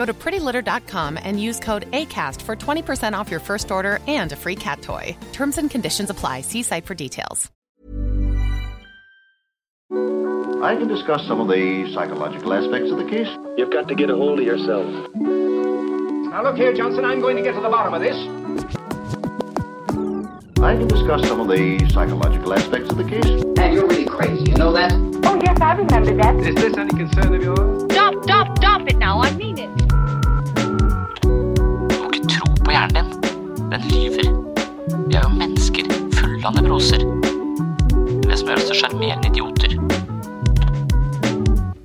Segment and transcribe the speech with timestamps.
[0.00, 4.36] Go to prettylitter.com and use code ACAST for 20% off your first order and a
[4.36, 5.14] free cat toy.
[5.34, 6.40] Terms and conditions apply.
[6.40, 7.50] See site for details.
[10.62, 13.28] I can discuss some of the psychological aspects of the case.
[13.58, 14.86] You've got to get a hold of yourself.
[15.16, 18.16] Now look here, Johnson, I'm going to get to the bottom of this.
[20.62, 23.44] I can discuss some of the psychological aspects of the case.
[23.58, 24.92] And you're really crazy, you know that?
[25.24, 26.36] Oh, yes, I remember that.
[26.36, 27.82] Is this any concern of yours?
[27.92, 29.20] Stop, stop, stop it now.
[29.20, 29.89] I mean it.
[32.80, 33.70] Du må ikke tro på hjernen din.
[33.70, 34.28] Den lyver.
[35.08, 35.84] Vi er jo mennesker
[36.16, 37.02] fulle av nevroser.
[38.24, 39.74] Det som gjør oss til sjarmerende idioter.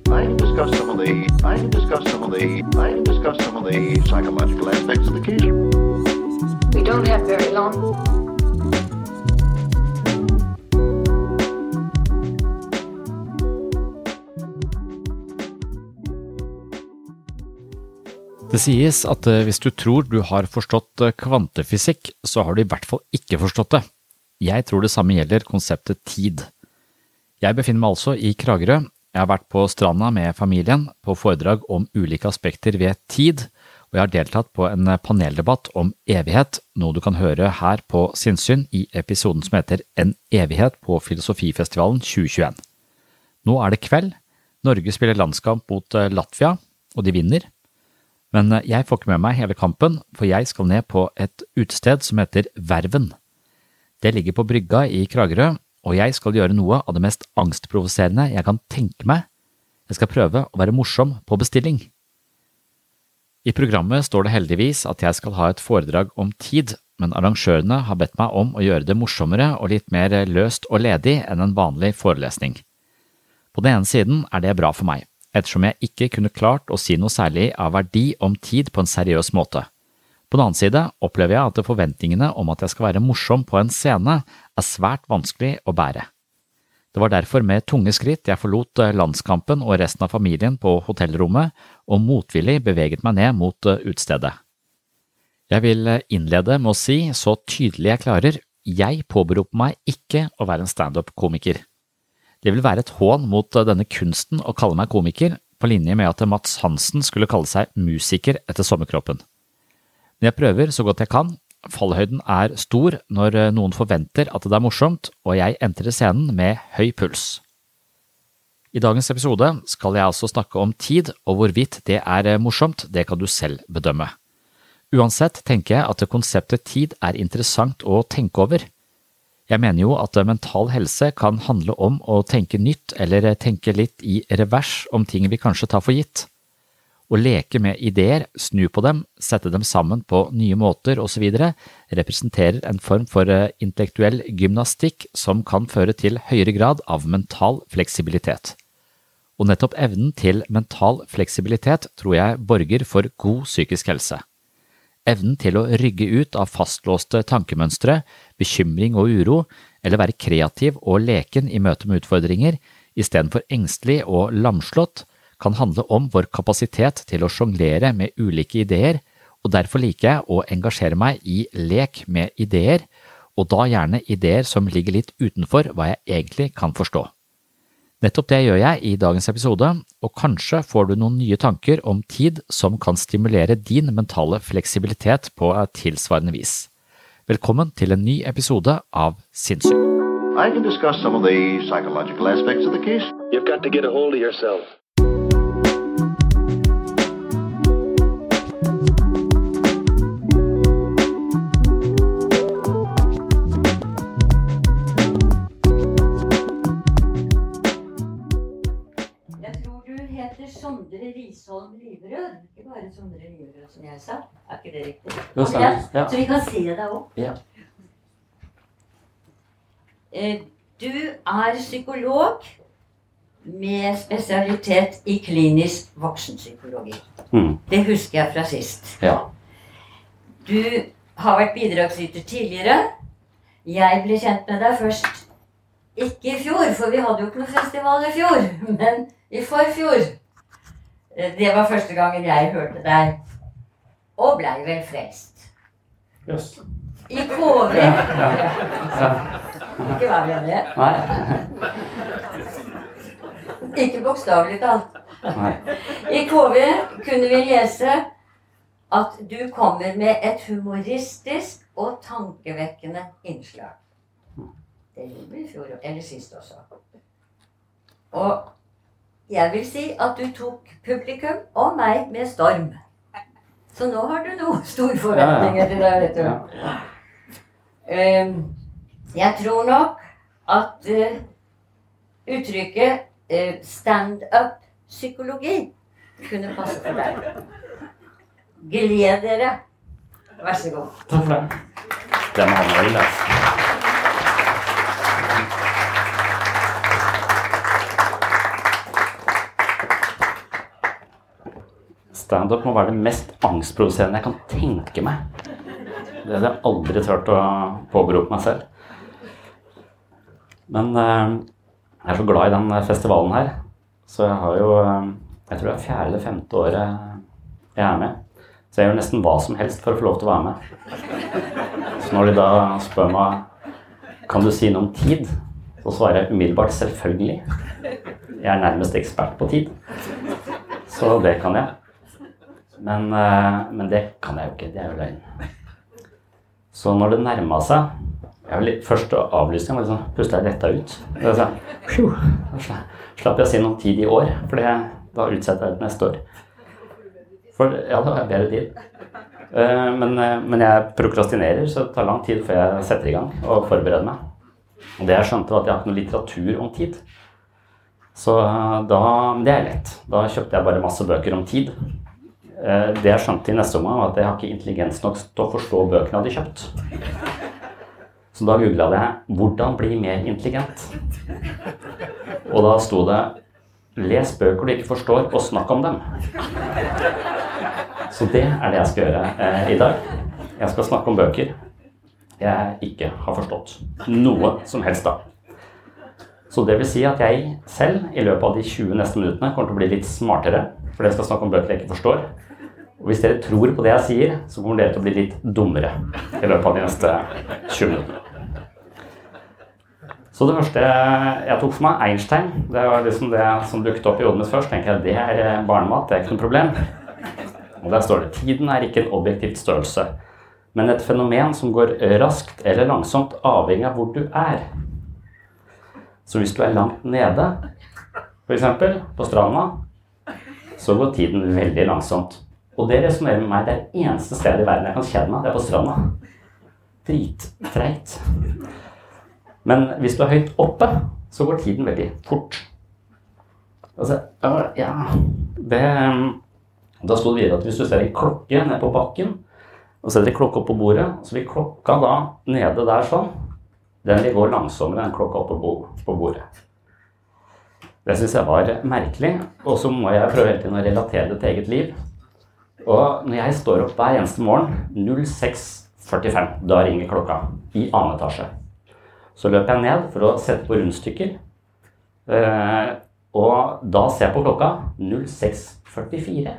[0.06, 3.44] I can discuss some of the I can discuss some of the I can discuss
[3.44, 5.42] some of the psychological aspects of the case.
[6.72, 8.25] We don't have very long.
[18.56, 22.62] Det sies at eh, hvis du tror du har forstått eh, kvantefysikk, så har du
[22.62, 23.80] i hvert fall ikke forstått det.
[24.46, 26.40] Jeg tror det samme gjelder konseptet tid.
[27.44, 28.78] Jeg befinner meg altså i Kragerø.
[29.12, 33.44] Jeg har vært på stranda med familien på foredrag om ulike aspekter ved tid,
[33.90, 38.06] og jeg har deltatt på en paneldebatt om evighet, noe du kan høre her på
[38.16, 42.56] Sinnsyn i episoden som heter En evighet på Filosofifestivalen 2021.
[43.44, 44.16] Nå er det kveld.
[44.64, 46.54] Norge spiller landskamp mot eh, Latvia,
[46.96, 47.44] og de vinner.
[48.34, 51.44] Men eh, jeg får ikke med meg hele kampen, for jeg skal ned på et
[51.58, 53.12] utested som heter Verven.
[54.02, 55.54] Det ligger på brygga i Kragerø,
[55.86, 59.28] og jeg skal gjøre noe av det mest angstprovoserende jeg kan tenke meg.
[59.86, 61.78] Jeg skal prøve å være morsom på bestilling.
[63.46, 67.84] I programmet står det heldigvis at jeg skal ha et foredrag om tid, men arrangørene
[67.86, 71.44] har bedt meg om å gjøre det morsommere og litt mer løst og ledig enn
[71.44, 72.56] en vanlig forelesning.
[73.54, 76.78] På den ene siden er det bra for meg, ettersom jeg ikke kunne klart å
[76.80, 79.66] si noe særlig av verdi om tid på en seriøs måte.
[80.26, 83.60] På den annen side opplever jeg at forventningene om at jeg skal være morsom på
[83.60, 86.08] en scene, er svært vanskelig å bære.
[86.96, 91.52] Det var derfor med tunge skritt jeg forlot landskampen og resten av familien på hotellrommet
[91.92, 94.32] og motvillig beveget meg ned mot utestedet.
[95.52, 100.48] Jeg vil innlede med å si, så tydelig jeg klarer, jeg påberoper meg ikke å
[100.48, 101.60] være en standup-komiker.
[102.44, 106.08] Det vil være et hån mot denne kunsten å kalle meg komiker, på linje med
[106.10, 109.22] at Mats Hansen skulle kalle seg musiker etter sommerkroppen.
[110.20, 111.32] Men jeg prøver så godt jeg kan,
[111.72, 116.60] fallhøyden er stor når noen forventer at det er morsomt, og jeg entrer scenen med
[116.76, 117.40] høy puls.
[118.76, 123.06] I dagens episode skal jeg altså snakke om tid, og hvorvidt det er morsomt, det
[123.08, 124.10] kan du selv bedømme.
[124.94, 128.62] Uansett tenker jeg at konseptet tid er interessant å tenke over.
[129.46, 134.02] Jeg mener jo at mental helse kan handle om å tenke nytt eller tenke litt
[134.02, 136.26] i revers om ting vi kanskje tar for gitt.
[137.06, 141.22] Å leke med ideer, snu på dem, sette dem sammen på nye måter osv.
[141.94, 143.30] representerer en form for
[143.62, 148.56] intellektuell gymnastikk som kan føre til høyere grad av mental fleksibilitet.
[149.38, 154.18] Og nettopp evnen til mental fleksibilitet tror jeg borger for god psykisk helse.
[155.08, 158.00] Evnen til å rygge ut av fastlåste tankemønstre,
[158.38, 159.38] bekymring og uro,
[159.84, 162.58] eller være kreativ og leken i møte med utfordringer,
[162.98, 165.04] istedenfor engstelig og lamslått,
[165.40, 169.02] kan handle om vår kapasitet til å sjonglere med ulike ideer,
[169.44, 172.86] og derfor liker jeg å engasjere meg i lek med ideer,
[173.36, 177.04] og da gjerne ideer som ligger litt utenfor hva jeg egentlig kan forstå.
[178.04, 179.68] Nettopp det gjør jeg i dagens episode,
[180.04, 185.30] og kanskje får du noen nye tanker om tid som kan stimulere din mentale fleksibilitet
[185.32, 186.68] på et tilsvarende vis.
[187.24, 189.80] Velkommen til en ny episode av Sinnsyn.
[190.36, 193.08] I can discuss some of the psychological aspects of the case.
[193.32, 194.76] You've got to get a hold of yourself.
[212.86, 214.12] Ikke bare Sondre Liverød, som jeg sa.
[214.50, 215.12] Er ikke det riktig?
[215.36, 215.78] Jo, stemmer.
[215.94, 216.08] Ja.
[216.08, 217.10] Så vi kan se deg opp.
[217.16, 217.32] Ja.
[220.12, 220.40] Eh,
[220.80, 220.86] Du
[221.26, 222.42] er psykolog
[223.44, 226.92] med spesialitet i klinisk voksenpsykologi.
[227.32, 227.58] Mm.
[227.70, 228.98] Det husker jeg fra sist.
[229.02, 229.16] ja.
[230.48, 230.62] Du
[231.16, 232.76] har vært bidragsyter tidligere.
[233.66, 235.06] Jeg ble kjent med deg først
[235.96, 238.42] ikke i fjor, for vi hadde jo ikke noe festival i fjor,
[238.78, 240.04] men i forfjor.
[241.16, 243.18] Eh, Det var første gangen jeg hørte deg,
[244.16, 245.48] og blei vel frelst.
[246.28, 246.60] Jøss.
[247.10, 247.74] I KV.
[247.74, 247.84] Ja,
[248.18, 248.50] ja.
[249.00, 249.10] Ja.
[249.94, 250.64] Ikke vær med det.
[250.76, 250.94] Nei.
[253.76, 254.96] Ikke bokstavelig talt.
[255.22, 255.52] Nei.
[256.10, 256.56] I KV
[257.04, 257.92] kunne vi lese
[258.92, 263.72] at du kommer med et humoristisk og tankevekkende innslag.
[264.96, 266.54] Det gjorde vi i fjor, eller sist også.
[268.12, 268.42] Og
[269.30, 272.74] jeg vil si at du tok publikum og meg med storm.
[273.74, 276.30] Så nå har du noe store forventninger til deg, vet du.
[277.92, 278.44] Ehm,
[279.16, 279.88] jeg tror nok
[280.48, 281.16] at eh,
[282.26, 285.72] uttrykket eh, stand-up-psykologi
[286.30, 287.14] kunne passe for deg.
[288.70, 289.58] Gled dere.
[290.42, 290.86] Vær så god.
[291.08, 291.42] Takk for det.
[292.36, 292.96] Det må han vel.
[302.26, 305.44] Standup må være det mest angstproduserende jeg kan tenke meg.
[306.26, 307.42] Det hadde jeg aldri turt å
[307.92, 308.64] påberope meg selv.
[310.74, 311.36] Men eh,
[312.02, 313.52] jeg er så glad i den festivalen her,
[314.10, 315.12] så jeg har jo eh,
[315.46, 316.96] Jeg tror det er fjerde eller femte året
[317.76, 318.42] jeg er med.
[318.74, 322.02] Så jeg gjør nesten hva som helst for å få lov til å være med.
[322.02, 322.48] Så når de da
[322.82, 325.30] spør meg kan du si noe om tid,
[325.84, 327.38] så svarer jeg umiddelbart selvfølgelig.
[327.86, 329.70] Jeg er nærmest ekspert på tid.
[330.90, 331.85] Så det kan jeg.
[332.86, 334.72] Men, eh, men det kan jeg jo ikke.
[334.74, 335.54] Det er jo løgn.
[336.76, 337.88] Så når det nærma seg
[338.60, 340.92] vil, Første avlysning var liksom, pusta jeg letta ut.
[341.18, 342.84] Så, sånn,
[343.18, 346.20] slapp jeg å si noe tid i år, for da utsetter jeg det neste år.
[347.56, 348.78] For ja, da har jeg bedre tid.
[349.56, 353.16] Eh, Men, eh, men jeg prokrastinerer, så det tar lang tid før jeg setter i
[353.16, 354.22] gang og forbereder meg.
[355.00, 356.96] Og det jeg skjønte, var at jeg har ikke noe litteratur om tid.
[358.16, 358.32] Så
[358.88, 359.00] da
[359.44, 359.94] det er lett.
[360.08, 361.72] Da kjøpte jeg bare masse bøker om tid.
[362.56, 365.44] Eh, Det jeg skjønte i neste omgang, var at jeg har ikke intelligens nok til
[365.44, 366.58] å forstå bøkene jeg hadde kjøpt.
[368.32, 370.80] Så da googla jeg 'Hvordan bli mer intelligent'.
[372.52, 373.42] Og da sto det
[373.96, 376.00] 'Les bøker du ikke forstår, og snakk om dem'.
[378.10, 379.94] Så det er det jeg skal gjøre eh, i dag.
[380.60, 381.54] Jeg skal snakke om bøker
[382.40, 385.20] jeg ikke har forstått noe som helst av.
[386.50, 389.68] Så det vil si at jeg selv i løpet av de 20 neste minuttene kommer
[389.68, 392.22] til å bli litt smartere, fordi jeg skal snakke om bøker jeg ikke forstår.
[392.96, 395.34] Og hvis dere tror på det jeg sier, så kommer dere til å bli litt
[395.44, 395.92] dummere
[396.40, 397.12] i løpet av de neste
[397.68, 398.22] 20 minuttene.
[400.36, 404.18] Så det første jeg tok for meg, Einstein, det var liksom det som dukket opp
[404.20, 404.68] i hodet mitt først.
[404.68, 406.72] tenker jeg, Det er eh, barnemat, det er ikke noe problem.
[407.82, 410.04] Og der står det tiden er ikke en objektivt størrelse,
[410.74, 414.66] men et fenomen som går raskt eller langsomt avhengig av hvor du er.
[416.26, 417.46] Så hvis du er langt nede,
[418.48, 418.64] f.eks.
[419.16, 419.85] på stranda,
[420.86, 422.38] så går tiden veldig langsomt.
[422.76, 423.66] Og det resonnerer med meg.
[423.66, 425.96] Det er det eneste stedet i verden jeg kan kjenne meg, det er på stranda.
[427.06, 428.16] Drittreit.
[429.66, 430.88] Men hvis du er høyt oppe,
[431.34, 432.58] så går tiden veldig fort.
[433.96, 434.20] Altså,
[434.76, 434.92] ja
[435.56, 435.82] det,
[437.08, 439.34] Da sto det videre at hvis du ser en klokke ned på bakken,
[440.02, 442.14] og setter en klokke opp på bordet, så vil klokka da
[442.46, 443.32] nede der sånn
[444.06, 445.56] Den vil gå langsommere enn klokka oppe
[446.06, 446.65] på bordet.
[448.06, 449.32] Det syns jeg var merkelig.
[449.64, 451.88] Og så må jeg prøve hele tiden å relatere det til eget liv.
[452.86, 457.40] Og når jeg står opp hver eneste morgen 06.45, da ringer klokka
[457.74, 458.46] i annen etasje.
[459.34, 461.34] Så løper jeg ned for å sette på rundstykker.
[462.30, 462.94] Eh,
[463.36, 464.70] og da ser jeg på klokka
[465.02, 466.54] 06.44.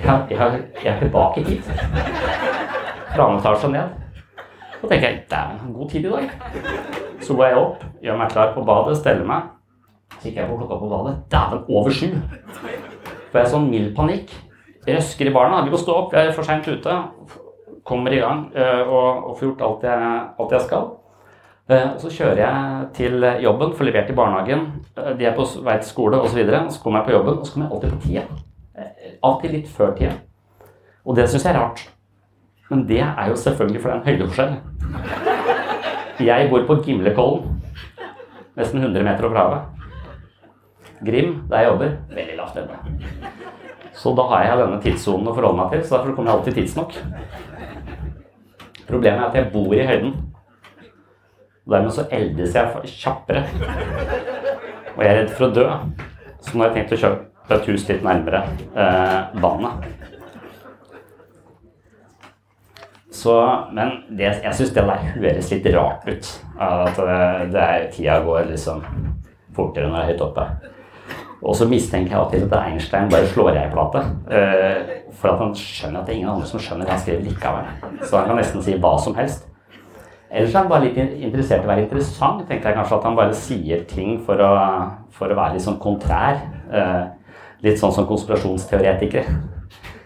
[0.00, 1.68] Jeg, jeg, er tilbake hit.
[3.12, 3.96] Fra annen etasje ned.
[4.80, 6.28] Så tenker jeg det er en god tid i dag.
[7.20, 9.59] Så går jeg opp, gjør meg klar på badet, steller meg.
[10.18, 11.16] Så gikk jeg på klokka på badet.
[11.32, 12.08] Dæven, over sju!
[13.30, 14.32] Får jeg sånn mild panikk.
[14.88, 15.62] Røsker i barna.
[15.64, 16.96] Vi må stå opp, jeg er for seint ute.
[17.86, 20.90] Kommer i gang øh, og, og får gjort alt jeg, alt jeg skal.
[21.70, 24.64] Og så kjører jeg til jobben, får levert i barnehagen.
[24.96, 26.32] Uh, de er på vei til skole osv.
[26.32, 26.64] Så, videre.
[26.74, 28.24] så kommer jeg på jobben, og så kommer jeg alltid på tida.
[29.22, 30.16] Alltid litt før tida.
[31.06, 31.84] Og det syns jeg er rart.
[32.70, 34.54] Men det er jo selvfølgelig for det er en høydeforskjell.
[36.26, 37.62] Jeg bor på Gimlekollen,
[38.58, 39.79] nesten 100 meter over havet.
[41.04, 42.80] Grim, der jeg jobber, veldig lavt lønna.
[43.96, 46.58] Så da har jeg denne tidssonen å forholde meg til, så derfor kommer jeg alltid
[46.60, 46.98] tidsnok.
[48.90, 50.14] Problemet er at jeg bor i høyden.
[51.66, 53.44] Og dermed så eldes jeg kjappere.
[54.96, 55.66] Og jeg er redd for å dø.
[56.40, 58.40] Så nå har jeg tenkt å kjøpe et hus litt nærmere
[58.74, 59.86] eh, vannet.
[63.20, 63.36] Så,
[63.76, 66.28] men det, jeg syns det der høres litt rart ut.
[66.56, 67.22] At det,
[67.54, 68.84] det er, tida går liksom
[69.56, 70.46] fortere når jeg er høyt oppe.
[71.40, 74.02] Og så mistenker jeg alltid at Einstein bare slår jeg i plate.
[74.28, 77.22] Uh, for at han skjønner at det er ingen andre som skjønner det han skriver
[77.28, 77.70] likevel.
[78.02, 79.46] Så han kan nesten si hva som helst.
[80.30, 82.44] Ellers er han bare litt interessert i å være interessant.
[82.48, 84.50] Tenkte jeg kanskje at han bare sier ting for å,
[85.16, 86.44] for å være litt sånn kontrær.
[86.70, 87.08] Uh,
[87.64, 89.40] litt sånn som konspirasjonsteoretikere.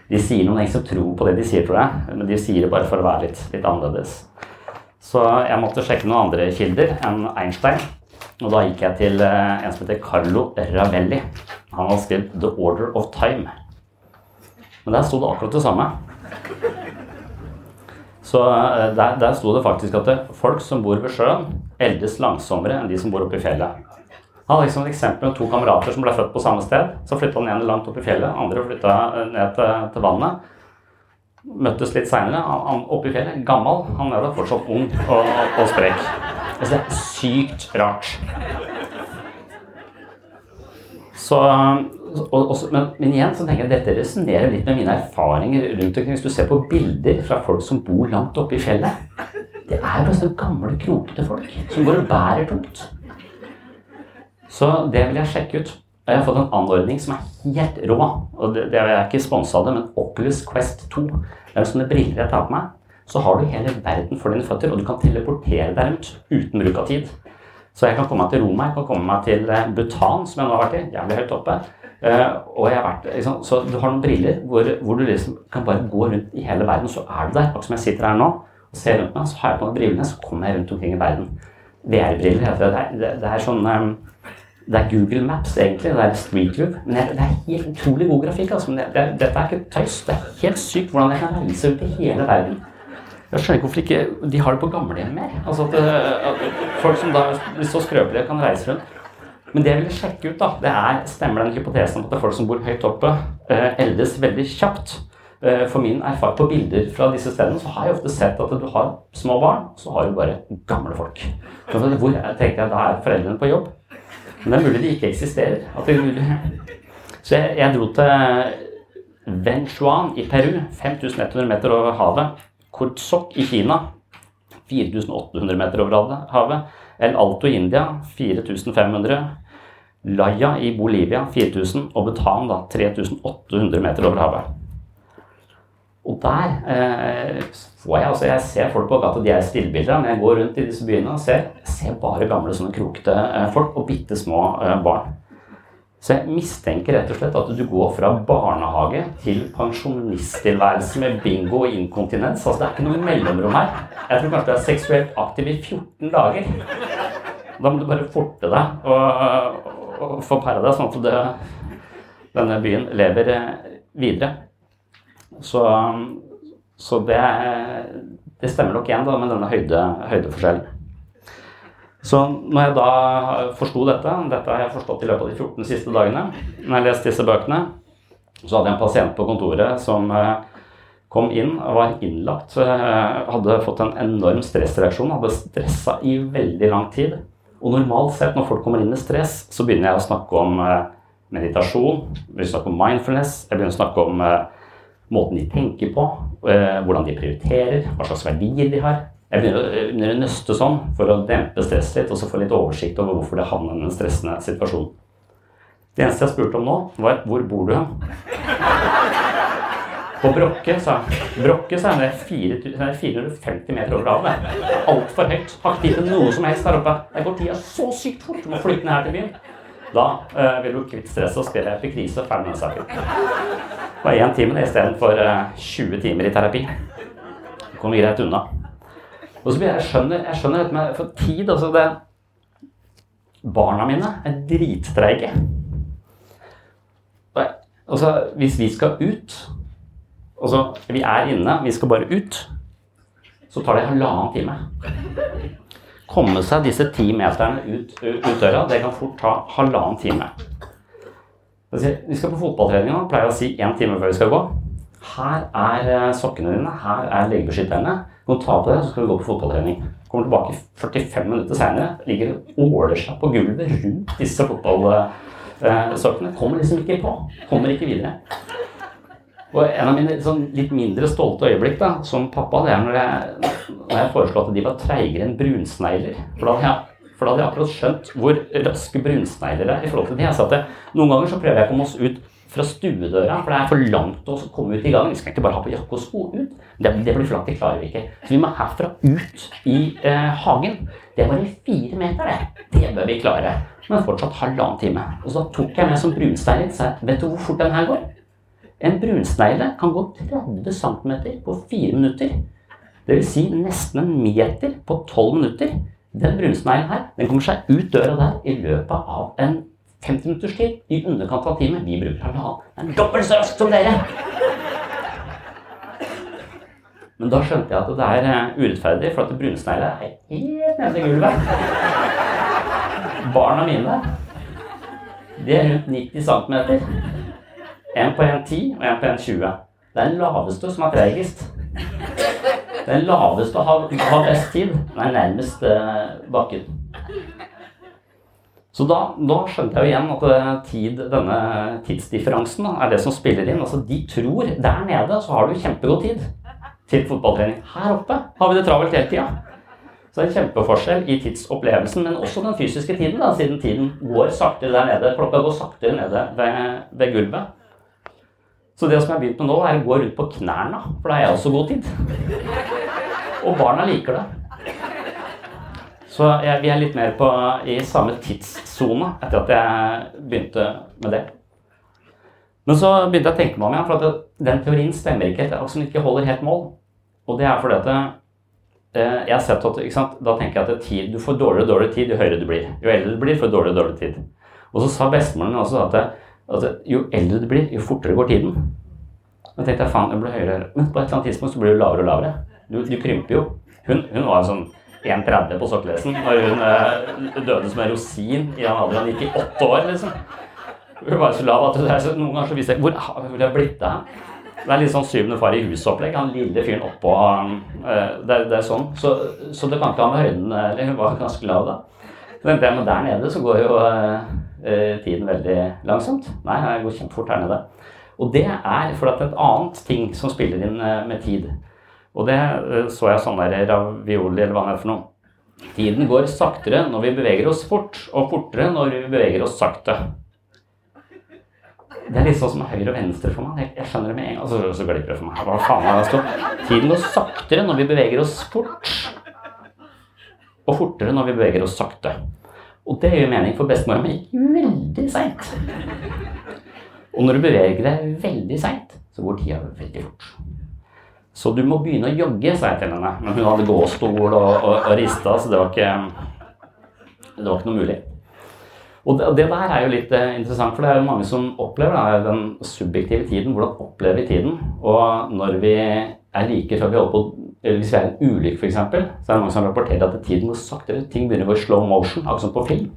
[0.09, 2.15] De sier noen som tror på det de sier, tror jeg.
[2.15, 4.17] Men de sier det bare for å være litt, litt annerledes.
[5.05, 7.81] Så jeg måtte sjekke noen andre kilder enn Einstein.
[8.43, 11.21] Og da gikk jeg til eh, en som heter Carlo Ravelli.
[11.75, 13.47] Han har skrevet 'The Order of Time'.
[14.85, 15.85] Men der sto det akkurat det samme.
[18.21, 21.47] Så eh, der, der sto det faktisk at det, folk som bor ved sjøen,
[21.79, 23.85] eldes langsommere enn de som bor oppe i fjellet.
[24.45, 26.91] Han hadde liksom et eksempel med to kamerater som ble født på samme sted.
[27.07, 30.51] Så flytta den ene langt opp i fjellet, andre flytta eh, ned til, til vannet.
[31.45, 32.43] Møttes litt seinere.
[32.91, 33.85] Oppe i fjellet, gammel.
[33.95, 36.43] Han er da fortsatt ung og, og sprek.
[36.59, 38.19] Altså, det er sykt rart.
[41.15, 41.37] Så,
[42.31, 45.71] og, og, men, men, igjen så tenker jeg at dette resonnerer litt med mine erfaringer
[45.71, 46.13] rundt omkring.
[46.13, 49.23] Hvis du ser på bilder fra folk som bor langt oppe i fjellet
[49.65, 52.85] Det er jo sånne gamle, krokete folk som går og bærer tungt.
[54.49, 55.73] Så det vil jeg sjekke ut.
[56.05, 57.97] Jeg har fått en anordning som er helt rå.
[58.37, 61.07] og det, det er ikke sponsa av det, men Oculus Quest 2.
[61.09, 62.74] Det er sånne briller jeg tar på meg
[63.05, 66.61] så har du hele verden for dine føtter, og du kan teleportere deg rundt uten
[66.63, 67.09] bruk av tid.
[67.75, 70.41] Så jeg kan komme meg til Roma, jeg kan komme meg til eh, Bhutan, som
[70.41, 70.83] jeg nå har vært i.
[70.95, 71.57] Jævlig høyt oppe.
[72.05, 75.37] Uh, og jeg har vært, liksom, Så du har noen briller hvor, hvor, du liksom
[75.51, 77.47] kan bare gå rundt i hele verden, så er du der.
[77.47, 78.27] Akkurat som jeg sitter her nå
[78.75, 80.93] og ser rundt meg, så har jeg på meg brillene, så kommer jeg rundt omkring
[80.93, 81.29] i verden.
[81.83, 82.85] VR-briller heter det.
[82.99, 83.89] Det er, det er sånn um,
[84.65, 85.91] det er Google Maps, egentlig.
[85.93, 86.77] Det er Street Group.
[86.85, 88.51] Men det er helt utrolig god grafikk.
[88.51, 88.71] Altså.
[88.71, 89.99] Men det, det, dette er ikke tøys.
[90.07, 92.55] Det er helt sykt hvordan jeg kan reise ut i hele verden.
[93.31, 95.31] Jeg skjønner ikke hvorfor ikke de har det på gamlehjem mer.
[95.47, 96.43] Altså at, eh, at,
[96.83, 97.23] folk som da
[97.55, 98.93] blir så skrøpelige, kan reise rundt.
[99.53, 102.23] Men det jeg ville sjekke ut, da, det er stemmer den hypotesen at det er
[102.23, 103.11] folk som bor høyt oppe,
[103.49, 104.97] eh, eldes veldig kjapt.
[105.45, 108.53] Eh, for min erfaring på bilder fra disse stedene, så har jeg ofte sett at
[108.61, 111.21] du har små barn, så har du bare gamle folk.
[111.71, 113.67] Hvor tenker jeg da er foreldrene på jobb?
[114.43, 115.65] Men det er mulig de ikke eksisterer.
[117.21, 122.43] Så jeg, jeg dro til Venchuan i Peru, 5100 meter over havet.
[122.75, 123.79] Kurzok i Kina
[124.69, 126.75] 4800 meter over havet.
[126.97, 129.23] El Alto i India 4500.
[130.15, 131.89] Laya i Bolivia 4000.
[131.93, 134.53] Og Bhutan da 3800 meter over havet.
[136.05, 137.43] Og der eh,
[137.81, 140.57] får jeg altså Jeg ser folk på gata, de er stillbilder, men jeg går rundt
[140.57, 144.41] i disse byene og ser, ser bare gamle sånne krokete eh, folk og bitte små
[144.61, 145.15] eh, barn.
[146.05, 151.63] Så jeg mistenker rett og slett at du går fra barnehage til pensjonisttilværelse med bingo
[151.65, 152.43] og inkontinens.
[152.45, 153.71] Altså Det er ikke noe mellomrom her.
[154.11, 156.51] Jeg tror kanskje du er seksuelt aktiv i 14 dager.
[157.57, 159.57] Da må du bare forte deg og,
[159.97, 161.23] og få pæra deg, sånn at det,
[162.37, 163.49] denne byen lever eh,
[163.97, 164.31] videre.
[165.41, 165.65] Så,
[166.77, 167.21] så det,
[168.43, 170.64] det, stemmer nok igjen da med denne høyde, høydeforskjellen.
[172.05, 172.89] Så når jeg da
[173.57, 176.27] forsto dette, dette har jeg forstått i løpet av de 14 siste dagene,
[176.61, 177.61] når jeg leste disse bøkene,
[178.43, 180.35] så hadde jeg en pasient på kontoret som eh,
[181.09, 182.57] kom inn og var innlagt.
[182.61, 187.17] Eh, hadde fått en enorm stressreaksjon, hadde stressa i veldig lang tid.
[187.63, 190.61] Og normalt sett når folk kommer inn med stress, så begynner jeg å snakke om
[190.61, 190.83] eh,
[191.33, 194.21] meditasjon, jeg begynner å snakke om mindfulness, jeg begynner å snakke om
[195.15, 196.03] måten de tenker på,
[196.45, 199.01] hvordan de prioriterer, hva slags verdier de har.
[199.35, 202.53] Jeg begynner å, jeg nøste sånn for å dempe stresset litt, og så få litt
[202.55, 204.85] oversikt over hvorfor det havner i en stressende situasjon.
[205.95, 207.89] Det eneste jeg spurte om nå, var hvor bor du hen?
[210.21, 211.19] På Brokke, sa han.
[211.35, 214.47] Brokke, sa han, det er det er 450 meter over havet.
[214.87, 215.59] Altfor høyt.
[215.65, 216.97] Har ikke tid til noe som helst der oppe.
[217.11, 218.39] Der går tida så sykt fort.
[218.43, 219.31] Du må flytte ned her til byen.
[219.95, 222.87] Da eh, vil du kvitte stresset og spille epikrise og ferdig med den saken.
[222.87, 226.67] Det var én time istedenfor eh, 20 timer i terapi.
[227.65, 228.47] Det kommer greit unna.
[229.45, 231.85] Og så jeg, skjønner, jeg skjønner dette med for tid altså det,
[233.55, 235.29] Barna mine er drittreige.
[237.87, 239.51] Altså, hvis vi skal ut
[240.41, 242.49] Altså, vi er inne, vi skal bare ut.
[243.49, 244.55] Så tar det halvannen time.
[246.07, 250.27] Komme seg disse ti meterne ut, ut døra, det kan fort ta halvannen time.
[251.71, 254.41] Vi skal på fotballtrening nå, pleier å si én time før vi skal gå.
[255.15, 257.95] Her er eh, sokkene dine, her er legebeskytterne.
[258.25, 259.83] Du kan ta på det, så skal vi gå på fotballtrening.
[260.09, 266.31] Kommer tilbake 45 minutter seinere, ligger og åler seg på gulvet rundt disse fotballsokkene.
[266.39, 267.11] Kommer liksom ikke på.
[267.51, 268.15] Kommer ikke videre.
[269.53, 272.97] Og en av mine sånn, litt mindre stolte øyeblikk da, som pappa, det er når
[272.97, 276.17] jeg, når jeg foreslo at de var treigere enn brunsnegler.
[276.39, 280.09] For da hadde jeg, da hadde jeg akkurat skjønt hvor raske brunsnegler er i forhold
[280.09, 280.25] til det.
[280.25, 280.63] Jeg sa at det,
[280.97, 282.17] noen ganger så prøver jeg å komme oss ut
[282.55, 285.13] fra stuedøra, for det er for langt å komme ut i gangen.
[285.13, 286.55] Vi skal ikke bare ha på jakke og sko ut.
[286.79, 288.03] Det, det blir for langt, det klarer vi ikke.
[288.23, 290.79] Så vi må herfra ut i eh, hagen.
[291.15, 292.65] Det er bare fire meter, det.
[292.73, 293.53] Det bør vi klare.
[293.89, 295.05] Men fortsatt halvannen time.
[295.23, 297.87] Og så tok jeg med som brunsnegle og sa vet du hvor fort den her
[297.91, 298.01] går?
[298.85, 301.13] En brunsnegle kan gå 30 cm
[301.45, 302.33] på fire minutter.
[303.05, 305.77] Det vil si nesten en meter på 12 minutter.
[306.15, 309.57] Den brunsneglen her den kommer seg ut døra der i løpet av en
[310.03, 310.79] 50 minutters tid.
[310.89, 311.79] I underkant av en time.
[311.85, 312.59] Vi bruker halvannen.
[312.75, 313.95] Det er dobbelt så raskt som dere!
[317.17, 319.95] Men da skjønte jeg at det er eh, urettferdig, for at brunsnegler er
[320.29, 321.33] helt nede i gulvet.
[323.33, 324.01] Barna mine
[325.45, 326.53] de er rundt 90 cm.
[327.95, 329.51] En på 1,10 og en på 1,20.
[329.93, 331.45] Det er den laveste som er tregest.
[332.85, 334.67] Den laveste har, har best tid.
[334.67, 336.59] Den er nærmest eh, bakken.
[338.75, 341.37] Så da, da skjønte jeg jo igjen at eh, tid, denne
[341.85, 343.61] tidsdifferansen er det som spiller inn.
[343.63, 346.25] Altså, de tror der nede så har du kjempegod tid
[346.91, 347.61] til fotballtrening.
[347.71, 349.29] Her oppe har vi det travelt hele tida.
[350.11, 353.89] Så det er en kjempeforskjell i tidsopplevelsen, men også den fysiske tiden, da, siden tiden
[353.99, 355.15] går saktere der nede.
[355.17, 357.49] Klokka går saktere nede ved, ved gulvet.
[358.75, 361.11] Så det som jeg har begynt med nå, er å gå rundt på knærne, for
[361.11, 361.83] da har jeg også god tid.
[363.45, 364.44] Og barna liker det.
[366.15, 367.27] Så jeg, vi er litt mer på,
[367.67, 370.67] i samme tidssone etter at jeg begynte
[371.03, 371.23] med det.
[372.65, 375.43] Men så begynte jeg å tenke meg om igjen, for at den teorien stemmer ikke.
[375.43, 376.61] Det er akkurat som ikke holder helt mål.
[377.27, 380.15] Og det er fordi at eh, jeg har sett at, ikke sant?
[380.23, 382.71] Da tenker jeg at tid, du får dårligere og dårligere tid jo høyere du blir.
[382.85, 384.55] Jo eldre du blir, får du dårligere og dårligere tid.
[384.71, 385.99] Og så sa bestemoren min også at,
[386.55, 388.55] at jo eldre du blir, jo fortere går tiden.
[389.57, 390.71] Tenkte jeg faen, jeg blir høyere.
[390.77, 392.33] Men på et eller annet tidspunkt så blir du lavere og lavere.
[392.71, 393.45] Du, du krymper jo.
[393.85, 394.65] Hun, hun var sånn
[395.13, 398.65] 1,30 på sokkelesen når hun eh, døde som en rosin i.
[398.67, 400.13] Han gikk i åtte år, liksom.
[401.05, 403.43] Hun var så lav at det så, noen ganger så viser jeg hvor har hun
[403.53, 404.07] blitt av?
[404.65, 406.15] Det er litt sånn syvende far i huset-opplegg.
[406.17, 407.51] Han lille fyren oppå uh,
[407.85, 408.87] det, er- det er sånn.
[408.97, 409.11] Så,
[409.53, 411.75] så det kan ikke ha med høyden Eller hun var ganske lav da.
[412.39, 414.33] Så tenkte jeg, men der nede så går jo eh,
[414.65, 416.27] eh, tiden veldig langsomt.
[416.45, 417.59] Nei, jeg går kjempefort her nede.
[418.21, 421.47] Og det er for at et annet ting som spiller inn eh, med tid.
[422.15, 425.03] Og det eh, så jeg sånn der ravioli, eller hva det er for noe.
[425.75, 429.95] Tiden går saktere når vi beveger oss fort, og fortere når vi beveger oss sakte.
[432.05, 433.71] Det er litt sånn som høyre og venstre for meg.
[433.73, 435.39] Jeg, skjønner det med en gang, og så, glipper det for meg.
[435.47, 436.67] Hva faen er det stått?
[436.69, 438.91] Tiden går saktere når vi beveger oss fort,
[440.65, 442.13] og fortere når vi beveger oss sakte.
[442.85, 445.49] Og det gjør mening, for bestemora mi veldig seint.
[447.15, 450.29] Og når du beveger deg veldig seint, så går tida veldig fort.
[451.35, 453.11] Så du må begynne å jogge, sa jeg til henne.
[453.19, 455.89] Men hun hadde gåstol og, og, og rista, så det var ikke,
[457.35, 457.97] det var ikke noe mulig.
[459.05, 461.51] Og det, det der er jo litt eh, interessant, for det er jo mange som
[461.61, 463.51] opplever da, den subjektive tiden.
[463.53, 464.55] Hvordan opplever vi tiden?
[464.81, 467.23] Og når vi er like før vi holder på
[467.65, 470.47] Hvis vi er i en ulykke, f.eks., så er det mange som rapporterer at tiden
[470.47, 471.05] går saktere.
[471.09, 472.91] Ting begynner å gå i slow motion, akkurat som på film.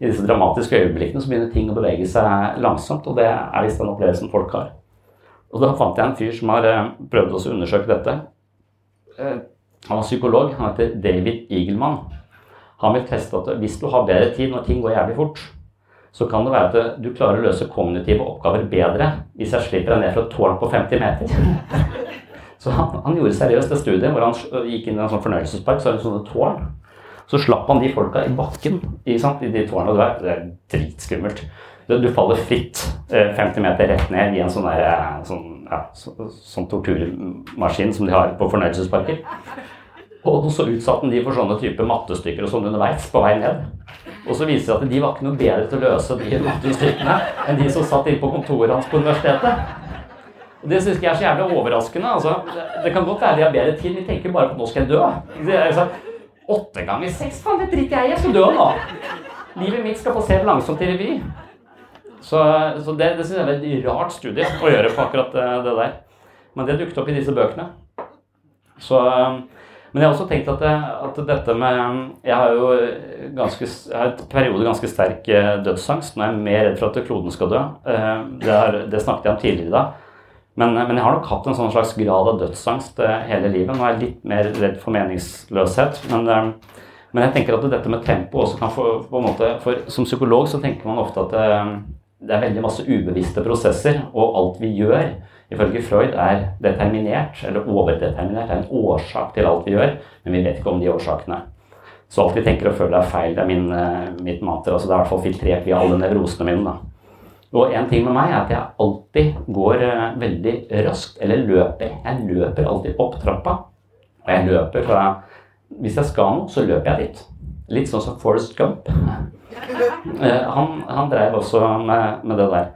[0.00, 3.78] I disse dramatiske øyeblikkene så begynner ting å bevege seg langsomt, og det er visst
[3.78, 4.72] den opplevelsen folk har.
[5.52, 8.18] Og da fant jeg en fyr som har eh, prøvd å undersøke dette.
[9.18, 9.40] Eh,
[9.88, 10.52] Han var psykolog.
[10.58, 11.98] Han heter David Eagleman.
[12.82, 15.42] Han vil teste at hvis du har bedre tid når ting går jævlig fort,
[16.12, 19.94] så kan det være at du klarer å løse kognitive oppgaver bedre hvis jeg slipper
[19.94, 22.02] deg ned fra et tårn på 50 meter.
[22.62, 25.80] Så han, han gjorde seriøst det studiet hvor han gikk inn i en sånn fornøyelsespark,
[25.82, 26.60] så er det sånne tårn.
[27.26, 29.94] Så slapp han de folka i bakken i, de tårna.
[30.22, 31.42] Det er dritskummelt.
[32.00, 35.82] Du, faller fritt eh, 50 meter rett ned i en sånn, der, eh, sånn, ja,
[35.96, 39.22] så, sånn torturmaskin som de har på fornøyelsesparker.
[40.22, 43.64] Og så utsatte de for sånne type mattestykker og sånn underveis på vei ned.
[44.22, 46.38] Og så viser det seg at de var ikke noe bedre til å løse de
[46.44, 47.16] mattestykkene
[47.48, 49.80] enn de som satt inne på kontoret hans på universitetet.
[50.62, 52.14] Og Det syns jeg er så jævlig overraskende.
[52.20, 52.36] Altså,
[52.84, 54.90] det kan godt være de har bedre tid, de tenker bare på 'nå skal jeg
[54.90, 55.10] dø'.
[55.46, 55.88] Det liksom,
[56.48, 57.42] Åtte ganger seks?
[57.42, 58.10] Faen, det driter jeg i.
[58.10, 58.68] Jeg skal dø nå.
[59.56, 61.22] Livet mitt skal passere langsomt i revy.
[62.22, 62.40] Så,
[62.84, 65.76] så det, det syns jeg er et rart studie å gjøre på akkurat det, det
[65.78, 65.94] der.
[66.56, 67.70] Men det dukket opp i disse bøkene.
[68.82, 68.98] Så,
[69.92, 70.72] men jeg har også tenkt at, det,
[71.06, 71.80] at dette med
[72.24, 72.70] Jeg har jo
[73.36, 76.16] ganske, jeg har et periode ganske sterk eh, dødsangst.
[76.16, 77.60] Nå er jeg mer redd for at kloden skal dø.
[77.92, 79.84] Eh, det, er, det snakket jeg om tidligere da.
[80.60, 83.72] Men, men, jeg har nok hatt en sånn slags grad av dødsangst eh, hele livet.
[83.76, 86.02] Nå er jeg litt mer redd for meningsløshet.
[86.12, 86.78] Men, eh,
[87.12, 90.08] men jeg tenker at dette med tempo også kan få på en måte, For som
[90.08, 91.34] psykolog så tenker man ofte at
[92.22, 95.14] det, eh, er veldig masse ubevisste prosesser, og alt vi gjør,
[95.52, 98.48] ifølge Freud, er determinert, eller overdeterminert.
[98.48, 101.42] Det er en årsak til alt vi gjør, men vi vet ikke om de årsakene.
[102.08, 103.34] Så alt vi tenker og føler er feil.
[103.34, 103.68] Det er min,
[104.24, 104.72] mitt mater.
[104.72, 106.64] altså Det er i hvert fall filtrert via alle nevrosene mine.
[106.64, 106.92] da.
[107.52, 110.54] Og en ting med meg er at jeg alltid går uh, veldig
[110.86, 111.98] raskt, eller løper.
[112.04, 113.56] Jeg løper alltid opp trappa.
[114.24, 115.04] Og jeg løper fra
[115.80, 117.20] Hvis jeg skal noe, så løper jeg dit.
[117.72, 118.88] Litt sånn som Forest Gump.
[119.52, 122.70] Uh, han, han drev også med, med, det der.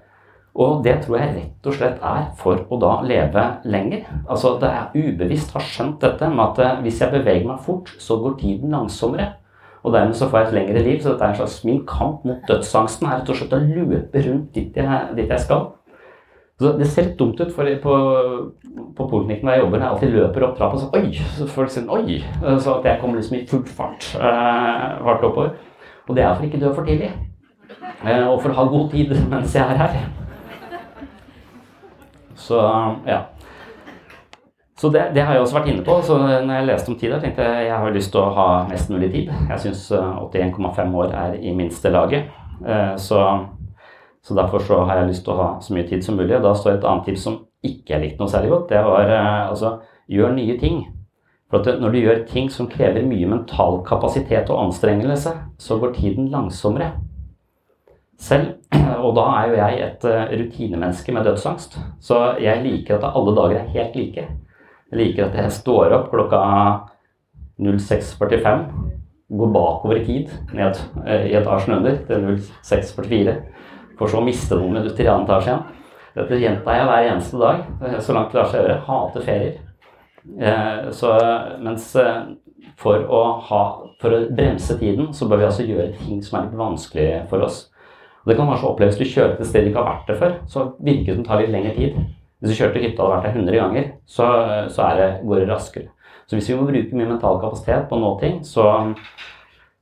[0.56, 4.06] Og det tror jeg rett og slett er for å da leve lenger.
[4.24, 7.92] Altså det er ubevisst har skjønt dette med at uh, hvis jeg beveger meg fort,
[8.00, 9.34] så går tiden langsommere.
[9.86, 11.00] Og dermed så får jeg et lengre liv.
[11.02, 14.22] Så dette er en slags min kamp mot dødsangsten er rett og slett å løpe
[14.28, 15.68] rundt dit jeg, dit jeg skal.
[16.56, 17.94] Så Det ser litt dumt ut, for på,
[18.96, 21.72] på poliklinikken der jeg jobber, når jeg alltid løper opp trappa, så oi, så folk
[21.72, 22.16] sier oi,
[22.64, 25.50] så at jeg kommer liksom i full fart, eh, fart oppover.
[26.06, 27.10] Og det er for ikke dø for tidlig.
[28.06, 29.96] Eh, og for å ha god tid mens jeg er her.
[32.36, 32.60] Så
[33.06, 33.22] ja.
[34.76, 35.94] Så det, det, har jeg også vært inne på.
[36.04, 38.90] så når jeg leste om tid, tenkte jeg jeg har lyst til å ha mest
[38.92, 39.30] mulig tid.
[39.48, 42.28] Jeg syns 81,5 eh, år er i minste laget.
[42.60, 43.22] Eh, så,
[44.20, 46.36] så, derfor så har jeg lyst til å ha så mye tid som mulig.
[46.36, 48.68] Og da står et annet tips som ikke jeg likte noe særlig godt.
[48.74, 49.78] Det var eh, altså
[50.12, 50.84] gjør nye ting.
[51.50, 55.94] For at når du gjør ting som krever mye mental kapasitet og anstrengelse, så går
[55.94, 56.90] tiden langsommere.
[58.18, 58.56] Selv,
[59.04, 60.08] og da er jo jeg et
[60.40, 64.26] rutinemenneske med dødsangst, så jeg liker at alle dager er helt like.
[64.90, 66.42] Jeg liker at jeg står opp klokka
[67.62, 68.66] 06.45,
[69.38, 72.26] går bakover i tid ned eh, i etasjen under til
[72.62, 73.34] 06.44,
[73.98, 75.64] for så å miste noen minutter i annen etasje igjen.
[76.16, 78.78] Dette gjentar jeg hver eneste dag, eh, så langt det lar seg gjøre.
[78.86, 79.58] Hater ferier.
[80.34, 81.14] Eh, så,
[81.62, 81.92] mens
[82.76, 83.62] for å, ha,
[84.02, 87.46] for å bremse tiden, så bør vi altså gjøre ting som er litt vanskelig for
[87.46, 87.66] oss.
[88.24, 90.08] Og det kan kanskje oppleves hvis du kjører til et sted du ikke har vært
[90.10, 92.00] det før, så virker det som det tar litt lengre tid.
[92.40, 93.86] Hvis du kjørte hytta og hadde vært der 100 ganger,
[94.16, 94.26] så,
[94.74, 95.92] så det, går det raskere.
[96.26, 98.66] Så hvis vi må bruke mye mental kapasitet på å nå ting, så,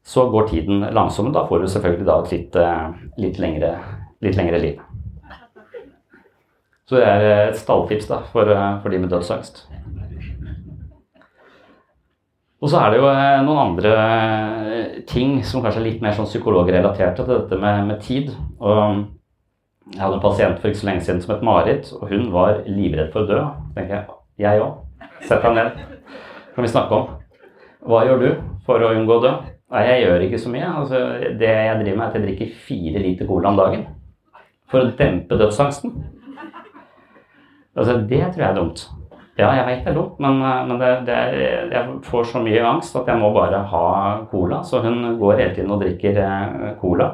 [0.04, 1.34] så går tiden langsommere.
[1.38, 3.72] Da får du selvfølgelig da et litt, eh, litt, lengre,
[4.22, 4.82] litt lengre liv.
[6.84, 9.64] Så det er et stalltips da, for, eh, for de med dødsangst.
[12.64, 13.94] Og så er det jo eh, noen andre
[15.10, 18.30] ting som kanskje er litt mer sånn psykologrelaterte til dette med, med tid.
[18.56, 19.02] Og
[19.92, 22.62] jeg hadde en pasient for ikke så lenge siden som het Marit, og hun var
[22.64, 23.42] livredd for å dø.
[23.76, 24.06] Tenker jeg
[24.40, 24.80] jeg òg.
[25.28, 25.76] Sett deg ned.
[26.54, 27.12] kan vi snakke om.
[27.84, 28.30] Hva gjør du
[28.64, 29.34] for å unngå å dø?
[29.74, 30.72] Nei, jeg gjør ikke så mye.
[30.80, 31.04] Altså,
[31.36, 33.86] det jeg driver med, er at jeg drikker fire liter cola om dagen.
[34.72, 35.92] For å dempe dødsangsten.
[37.76, 38.86] Altså, det tror jeg er dumt.
[39.34, 41.18] Ja, jeg veit det er dumt, men, men det, det
[41.74, 43.86] jeg får så mye angst at jeg må bare ha
[44.30, 44.60] cola.
[44.62, 47.08] Så hun går hele tiden og drikker eh, cola.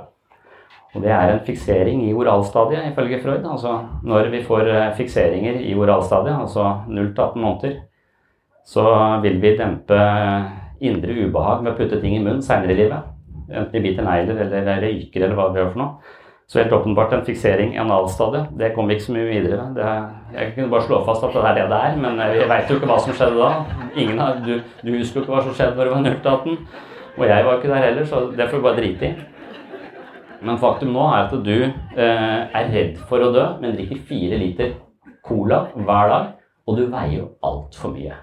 [0.92, 3.46] Og det er en fiksering i oralstadiet, ifølge Freud.
[3.46, 7.78] Altså når vi får eh, fikseringer i oralstadiet, altså 0 til 18 måneder,
[8.68, 8.85] så
[9.22, 10.00] vil vi dempe
[10.80, 13.09] indre ubehag med å putte ting i munnen seinere i livet.
[13.50, 16.18] Enten vi biter negler eller røyker eller hva vi gjør for noe.
[16.50, 18.48] Så helt åpenbart en fiksering i analstadiet.
[18.58, 19.76] Det kommer vi ikke så mye videre med.
[20.34, 22.78] jeg kunne bare slå fast at det er det det er, men vi veit jo
[22.80, 23.50] ikke hva som skjedde da.
[23.94, 26.56] Ingen du, du husker jo ikke hva som skjedde da du var 0-18.
[27.18, 29.12] Og jeg var ikke der heller, så det får vi bare drite i.
[30.42, 34.42] Men faktum nå er at du eh, er redd for å dø, men drikker fire
[34.42, 34.74] liter
[35.22, 36.28] cola hver dag,
[36.66, 38.18] og du veier jo altfor mye.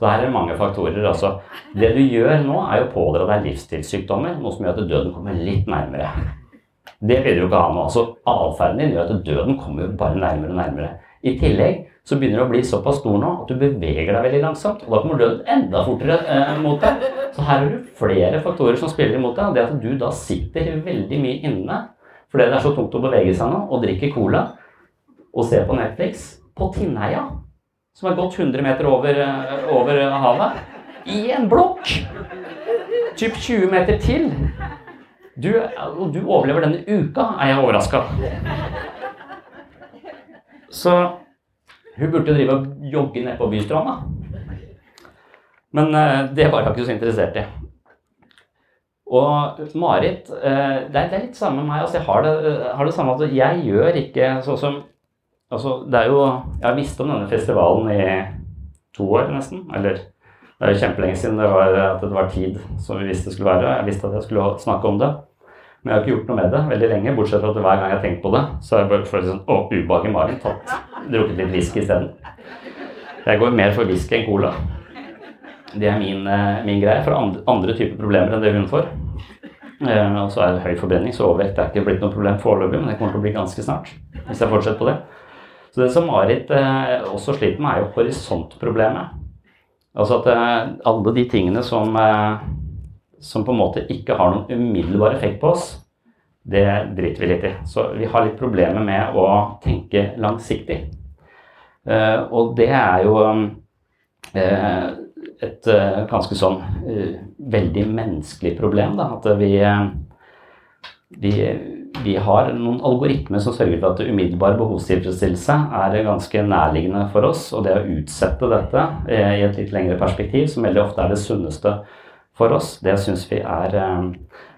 [0.00, 0.98] Så her er det mange faktorer.
[1.04, 1.36] Altså,
[1.78, 5.36] det du gjør nå, er å pådra deg livsstilssykdommer, noe som gjør at døden kommer
[5.36, 6.39] litt nærmere.
[7.00, 7.84] Det vil du jo ikke ha nå.
[7.86, 10.90] Altså, Atferden din gjør at døden kommer jo bare nærmere og nærmere.
[11.24, 14.42] I tillegg så begynner du å bli såpass stor nå at du beveger deg veldig
[14.42, 14.84] langsomt.
[14.86, 17.06] Og da kommer døden enda fortere eh, mot deg.
[17.36, 19.56] Så her har du flere faktorer som spiller imot deg.
[19.56, 21.80] Det at du da sitter veldig mye inne
[22.30, 24.44] fordi det er så tungt å bevege seg nå, og drikker cola
[25.34, 27.24] og ser på Netflix på Tinneia,
[27.96, 30.60] som er gått 100 meter over, eh, over havet,
[31.10, 31.90] i en blokk.
[33.18, 34.30] Typ 20 meter til.
[35.36, 38.02] Du, og du overlever denne uka, er jeg overraska.
[40.70, 40.96] Så
[41.98, 44.00] hun burde drive og jogge ned på bystranda.
[45.72, 47.44] Men eh, det var hun ikke så interessert i.
[49.10, 51.82] Og Marit eh, det, er, litt samme med meg.
[51.82, 54.78] Altså, jeg har det, har det samme at jeg gjør ikke sånn som
[55.50, 56.22] altså, det er jo,
[56.60, 58.04] Jeg har visst om denne festivalen i
[58.96, 59.66] to år, nesten.
[59.74, 59.98] Eller
[60.60, 63.36] det er jo kjempelenge siden det var, at det var tid som vi visste det
[63.38, 63.76] skulle være.
[63.78, 65.08] Jeg visste at jeg skulle snakke om det.
[65.80, 67.86] Men jeg har ikke gjort noe med det veldig lenge, bortsett fra at hver gang
[67.86, 70.36] jeg har tenkt på det, så har jeg bare følt sånn, å, ubehag i magen,
[70.42, 70.74] tatt,
[71.06, 72.10] drukket litt whisky isteden.
[73.24, 74.50] Jeg går mer for whisky enn cola.
[75.70, 78.90] Det er min, eh, min greie for andre, andre, typer problemer enn det hun får.
[79.88, 82.82] Eh, og så er det høy forbrenning, så overvekt er ikke blitt noe problem foreløpig,
[82.82, 83.88] men det kommer til å bli ganske snart.
[84.26, 84.98] hvis jeg fortsetter på det.
[85.72, 89.19] Så det som Marit eh, også sliter med, er jo horisontproblemet.
[89.98, 92.48] Altså at eh, alle de tingene som eh,
[93.20, 95.74] som på en måte ikke har noen umiddelbar effekt på oss,
[96.42, 96.64] det
[96.96, 97.52] driter vi litt i.
[97.68, 99.26] Så vi har litt problemer med å
[99.62, 100.86] tenke langsiktig.
[101.84, 104.86] Uh, og det er jo uh,
[105.40, 105.68] et
[106.08, 106.58] ganske sånn
[107.52, 109.06] veldig menneskelig problem, da.
[109.16, 109.52] At vi,
[111.20, 111.32] vi,
[112.04, 117.48] vi har noen algoritmer som sørger for at umiddelbar behovstilfredsstillelse er ganske nærliggende for oss.
[117.56, 121.20] Og det å utsette dette i et litt lengre perspektiv, som veldig ofte er det
[121.20, 121.74] sunneste
[122.40, 124.04] for oss, det syns vi er, eh,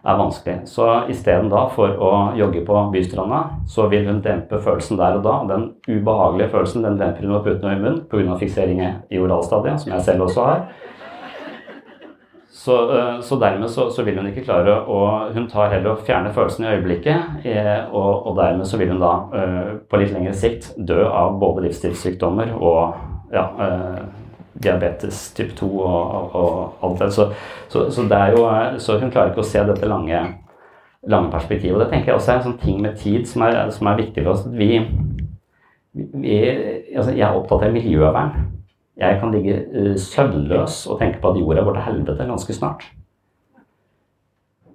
[0.05, 0.69] er, vanskelig.
[0.71, 5.25] Så isteden da for å jogge på bystranda, så vil hun dempe følelsen der og
[5.27, 5.35] da.
[5.51, 8.39] Den ubehagelige følelsen den demper hun ved å putte noe i munnen pga.
[8.39, 10.69] fiksering i oralstadiet, som jeg selv også har.
[12.53, 14.99] Så, eh, så dermed så, så, vil hun ikke klare å
[15.33, 19.01] Hun tar heller å fjerne følelsen i øyeblikket, eh, og, og, dermed så vil hun
[19.01, 19.13] da
[19.89, 23.47] på litt lengre sikt dø av både livsstilssykdommer og ja,
[24.53, 27.11] diabetes type 2 og, og, alt det.
[27.17, 27.31] Så,
[27.73, 28.21] så, det
[28.85, 30.21] så hun klarer ikke å se dette lange,
[31.09, 31.81] lange perspektivet.
[31.81, 34.27] Det tenker jeg også er en sånn ting med tid som er, som er viktig
[34.27, 34.45] for oss.
[34.53, 34.75] Vi,
[35.97, 36.37] vi,
[36.93, 38.52] altså jeg er opptatt av miljøvern.
[39.01, 42.85] Jeg kan ligge uh, søvnløs og tenke på at jorda går til helvete ganske snart.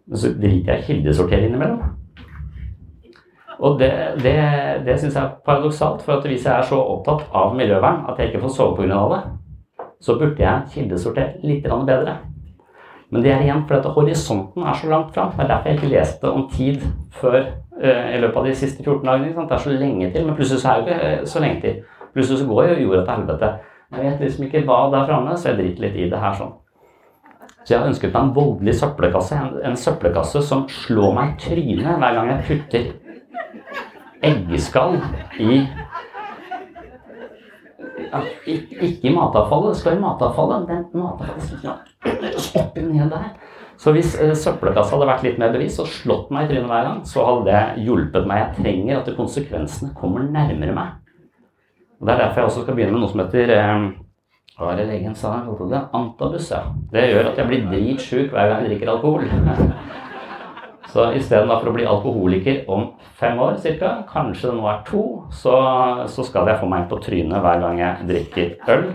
[0.07, 1.81] Men så driter jeg i kildesortering innimellom.
[3.59, 3.91] Og det,
[4.23, 4.37] det,
[4.85, 6.01] det syns jeg er paradoksalt.
[6.05, 9.03] For hvis jeg er så opptatt av miljøvern at jeg ikke får sove pga.
[9.13, 9.21] det,
[10.01, 12.17] så burde jeg kildesortert litt bedre.
[13.09, 15.31] Men det er igjen fordi horisonten er så langt fram.
[15.31, 18.83] Det er derfor jeg ikke leste om tid før uh, i løpet av de siste
[18.83, 19.47] 14 dagene.
[19.47, 21.81] Det er så lenge til, men plutselig så er det ikke uh, så lenge til.
[22.13, 23.51] Plutselig så går jo jorda til helvete.
[23.87, 26.55] Jeg vet liksom ikke hva der framme, så jeg driter litt i det her sånn.
[27.63, 29.35] Så jeg har ønsket meg en voldelig søppelkasse.
[29.35, 32.89] En, en søppelkasse som slår meg i trynet hver gang jeg putter
[34.27, 34.97] eggeskall
[35.39, 35.59] i
[38.07, 39.73] ja, ikke i matavfallet.
[39.73, 40.67] Det skal i matavfallet.
[40.69, 43.31] Den matavfallet skal oppi ned der.
[43.77, 46.87] Så hvis uh, søppelkassa hadde vært litt mer bevisst og slått meg i trynet hver
[46.87, 48.43] gang, så hadde det hjulpet meg.
[48.43, 50.95] Jeg trenger at konsekvensene kommer nærmere meg.
[51.99, 53.87] Og Det er derfor jeg også skal begynne med noe som heter eh,
[54.57, 55.35] hva var det legen sa?
[55.45, 55.81] Det?
[55.93, 56.49] Antabus.
[56.49, 56.63] ja.
[56.91, 59.27] Det gjør at jeg blir dritsjuk hver gang jeg drikker alkohol.
[60.93, 62.87] Så istedenfor å bli alkoholiker om
[63.19, 65.53] fem år ca., kanskje det nå er to, så,
[66.07, 68.85] så, skal jeg få meg på trynet hver gang jeg drikker øl.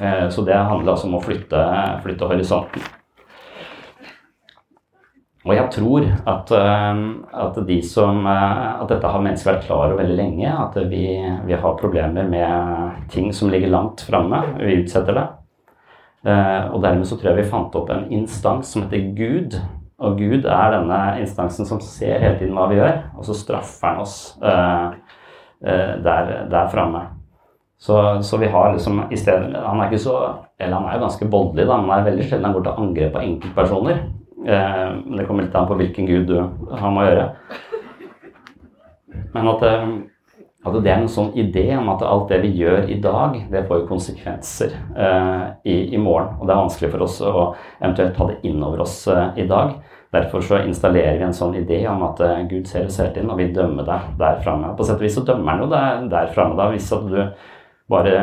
[0.00, 1.60] Eh, så det handler altså om å flytte,
[2.02, 2.88] flytte horisonten.
[5.48, 6.98] Og jeg tror at, eh,
[7.44, 10.52] at, de som, eh, at dette har mennesker vært klar over veldig lenge.
[10.52, 11.06] At vi,
[11.48, 14.42] vi har problemer med ting som ligger langt framme.
[14.60, 15.26] Vi utsetter det.
[16.28, 19.54] Og dermed så tror jeg vi fant opp en instans som heter Gud
[20.02, 23.86] og Gud er denne instansen som ser hele tiden hva vi gjør, og så straffer
[23.86, 27.04] han oss der, der framme.
[27.78, 30.16] Så, så, vi har liksom i stedet, Han er ikke så
[30.58, 33.12] Eller han er jo ganske voldelig, da, men er veldig sjelden han går til angrep
[33.14, 34.00] på enkeltpersoner.
[34.44, 37.26] Men det kommer litt an på hvilken gud du har med å gjøre.
[39.34, 43.00] Men at, at, det er en sånn idé om at alt det vi gjør i
[43.02, 44.76] dag, det får jo konsekvenser
[45.64, 46.36] i, i, morgen.
[46.38, 47.34] Og det er vanskelig for oss å
[47.80, 49.74] eventuelt ta det inn over oss i dag.
[50.14, 53.42] Derfor så installerer vi en sånn idé om at Gud ser oss hele tiden, og
[53.42, 54.72] vil dømme deg der framme.
[54.78, 57.20] På sett og vis så dømmer han jo deg der framme, da, hvis at du
[57.88, 58.14] bare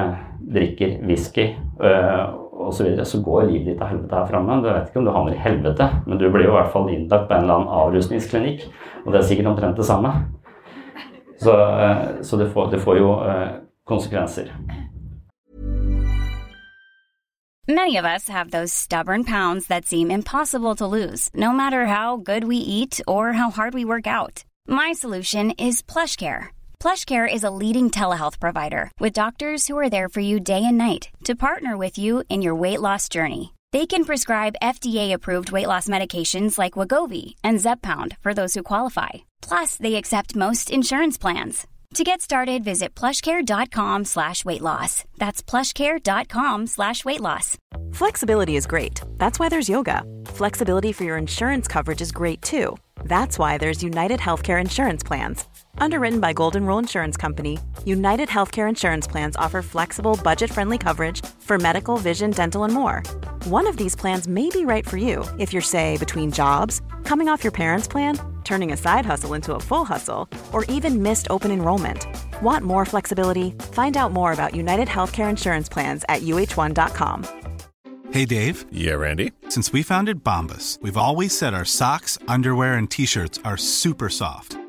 [0.45, 4.61] drikker whisky uh, og så, videre, så går livet ditt til helvete her framme.
[4.63, 6.89] Du vet ikke om du havner i helvete, men du blir jo i hvert fall
[6.93, 8.65] innlagt på en eller annen avrusningsklinikk.
[9.03, 10.13] Og det er sikkert omtrent det samme.
[11.43, 13.47] Så, eh, så det, får, det, får, jo eh,
[13.87, 14.53] konsekvenser.
[17.67, 22.17] Many of us have those stubborn pounds that seem impossible to lose, no matter how
[22.17, 24.45] good we eat or how hard we work out.
[24.67, 26.54] My solution is PlushCare.
[26.79, 30.77] PlushCare is a leading telehealth provider with doctors who are there for you day and
[30.77, 33.53] night to partner with you in your weight loss journey.
[33.71, 39.25] They can prescribe FDA-approved weight loss medications like Wagovi and Zepbound for those who qualify.
[39.41, 41.65] Plus, they accept most insurance plans.
[41.95, 45.05] To get started, visit plushcare.com slash weight loss.
[45.17, 47.57] That's plushcare.com slash weight loss.
[47.93, 48.99] Flexibility is great.
[49.17, 50.03] That's why there's yoga.
[50.25, 52.77] Flexibility for your insurance coverage is great too.
[53.05, 55.45] That's why there's United Healthcare Insurance Plans.
[55.77, 61.25] Underwritten by Golden Rule Insurance Company, United Healthcare Insurance Plans offer flexible, budget friendly coverage
[61.39, 63.03] for medical, vision, dental, and more.
[63.45, 67.29] One of these plans may be right for you if you're, say, between jobs, coming
[67.29, 71.27] off your parents' plan, turning a side hustle into a full hustle, or even missed
[71.29, 72.07] open enrollment.
[72.41, 73.51] Want more flexibility?
[73.71, 77.25] Find out more about United Healthcare Insurance Plans at uh1.com.
[78.11, 78.65] Hey, Dave.
[78.71, 79.31] Yeah, Randy.
[79.49, 84.09] Since we founded Bombus, we've always said our socks, underwear, and t shirts are super
[84.09, 84.57] soft.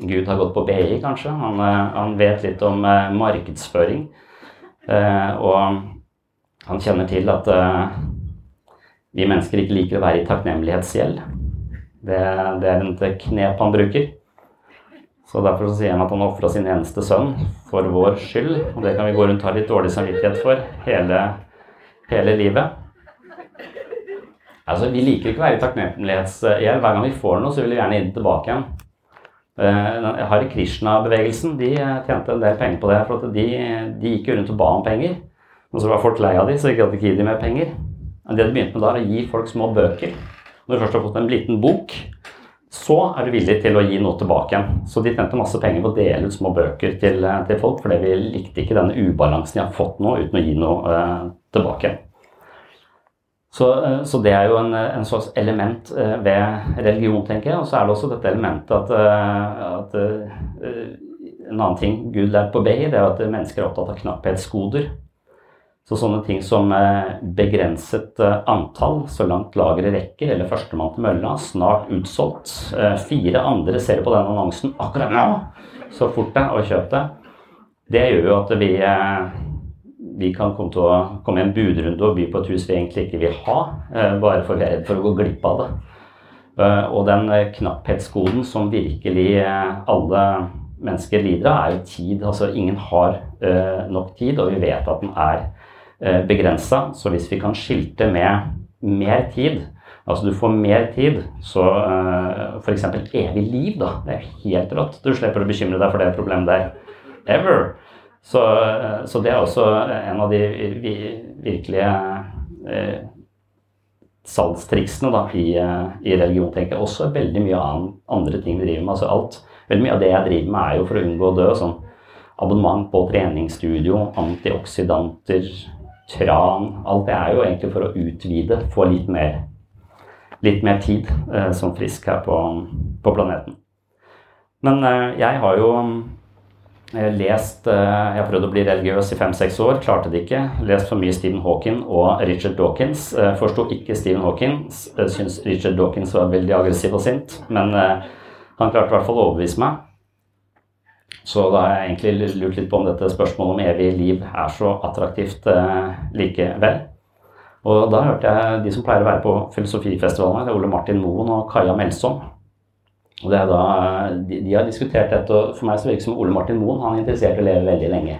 [0.00, 1.30] Gud har gått på BI, kanskje.
[1.30, 4.06] Han, eh, han vet litt om uh, markedsføring.
[4.88, 7.46] Uh, og han kjenner til at
[9.12, 11.20] vi mennesker ikke liker å være i takknemlighetsgjeld.
[12.02, 12.20] Det,
[12.62, 14.10] det er et knep han bruker.
[15.32, 17.30] Så Derfor så sier han at han ofra sin eneste sønn
[17.70, 18.52] for vår skyld.
[18.74, 21.20] Og det kan vi gå rundt og ha litt dårlig samvittighet for hele,
[22.10, 22.78] hele livet.
[24.66, 26.82] Altså, Vi liker ikke å være i takknemlighetsgjeld.
[26.84, 28.66] Hver gang vi får noe, så vil vi gjerne gi det tilbake igjen.
[29.62, 33.00] Uh, Hare Krishna-bevegelsen de tjente en del penger på det.
[33.06, 33.46] For de,
[34.02, 35.20] de gikk jo rundt og ba om penger.
[35.72, 37.72] Men så var folk lei av de, så de hadde ikke gi dem mer penger.
[38.26, 40.12] Men det de begynte med da, er å gi folk små bøker.
[40.66, 41.94] Når du først har fått en liten bok,
[42.72, 44.82] så er du villig til å gi noe tilbake igjen.
[44.88, 47.98] Så de tjente masse penger på å dele ut små bøker til, til folk, fordi
[48.02, 51.88] vi likte ikke denne ubalansen de har fått nå, uten å gi noe eh, tilbake
[51.88, 52.00] igjen.
[53.52, 53.66] Så,
[54.08, 55.90] så, det er jo en, en, slags element
[56.24, 57.58] ved religion, tenker jeg.
[57.60, 58.92] Og så er det også dette elementet at,
[59.68, 59.96] at
[61.52, 64.86] En annen ting Gud lærte på BI, det er at mennesker er opptatt av knapphetsgoder.
[65.84, 66.70] Så sånne ting som
[67.36, 72.52] begrenset antall, så langt lageret rekker, eller førstemann til mølla, snart utsolgt.
[73.10, 75.26] Fire andre ser på den annonsen akkurat nå,
[75.92, 77.02] så fort det, og kjøp det.
[77.92, 78.70] Det gjør jo at vi
[80.18, 82.76] vi kan komme til å komme i en budrunde og by på et hus vi
[82.76, 83.58] egentlig ikke vil ha,
[83.94, 85.68] eh, bare for vi er redd for å gå glipp av det.
[86.58, 89.40] Eh, og den knapphetsgoden knapphetskoden som virkelig
[89.88, 90.24] alle
[90.82, 92.22] mennesker lider av, er jo tid.
[92.22, 93.20] Altså ingen har
[93.88, 96.92] nok tid, og vi vet at den er begrensa.
[96.94, 99.62] Så hvis vi kan skilte med mer tid,
[100.06, 101.62] altså du får mer tid, så
[102.62, 102.84] f.eks.
[103.14, 104.02] evig liv, da.
[104.06, 105.00] Det er helt rått.
[105.04, 106.70] Du slipper å bekymre deg for det problemet der.
[107.26, 107.76] Ever.
[108.22, 108.40] Så,
[109.06, 110.40] så, det er også en av de
[111.42, 111.88] virkelige
[112.70, 113.00] eh,
[114.22, 116.84] salgstriksene da, i, i, religion, tenker jeg.
[116.84, 117.62] Også veldig mye
[118.06, 118.92] andre ting vi driver med.
[118.94, 121.36] altså alt, Veldig mye av det jeg driver med, er jo for å unngå å
[121.38, 121.48] dø.
[121.58, 121.74] sånn
[122.42, 125.46] Abonnement på treningsstudio, antioksidanter,
[126.10, 129.44] tran Alt det er jo egentlig for å utvide, få litt mer,
[130.42, 132.38] litt mer tid eh, som frisk her på,
[133.02, 133.56] på planeten.
[134.62, 135.70] Men eh, jeg har jo
[136.92, 140.64] lest, eh, jeg har prøvd å bli religiøs i fem-seks år, klarte det ikke.
[140.68, 143.14] Lest for mye Stephen Hawking og Richard Dawkins.
[143.14, 144.88] Eh, forsto ikke Stephen Hawkins.
[144.98, 147.40] Eh, Syns Richard Dawkins var veldig aggressiv og sint.
[147.48, 149.78] Men han klarte i hvert fall å overbevise meg.
[151.24, 154.48] Så da har jeg egentlig lurt litt på om dette spørsmålet om evig liv er
[154.48, 155.46] så attraktivt
[156.14, 156.88] likevel.
[157.64, 161.30] Og da hørte jeg de som pleier å være på filosofifestivalen her, Ole Martin Moen
[161.30, 162.20] og Kaja Melsom.
[163.22, 163.62] Og det er da,
[164.26, 166.82] de, de, har diskutert dette, og for meg så virker det som Ole Martin Moen
[166.82, 168.18] han er interessert i å leve veldig lenge.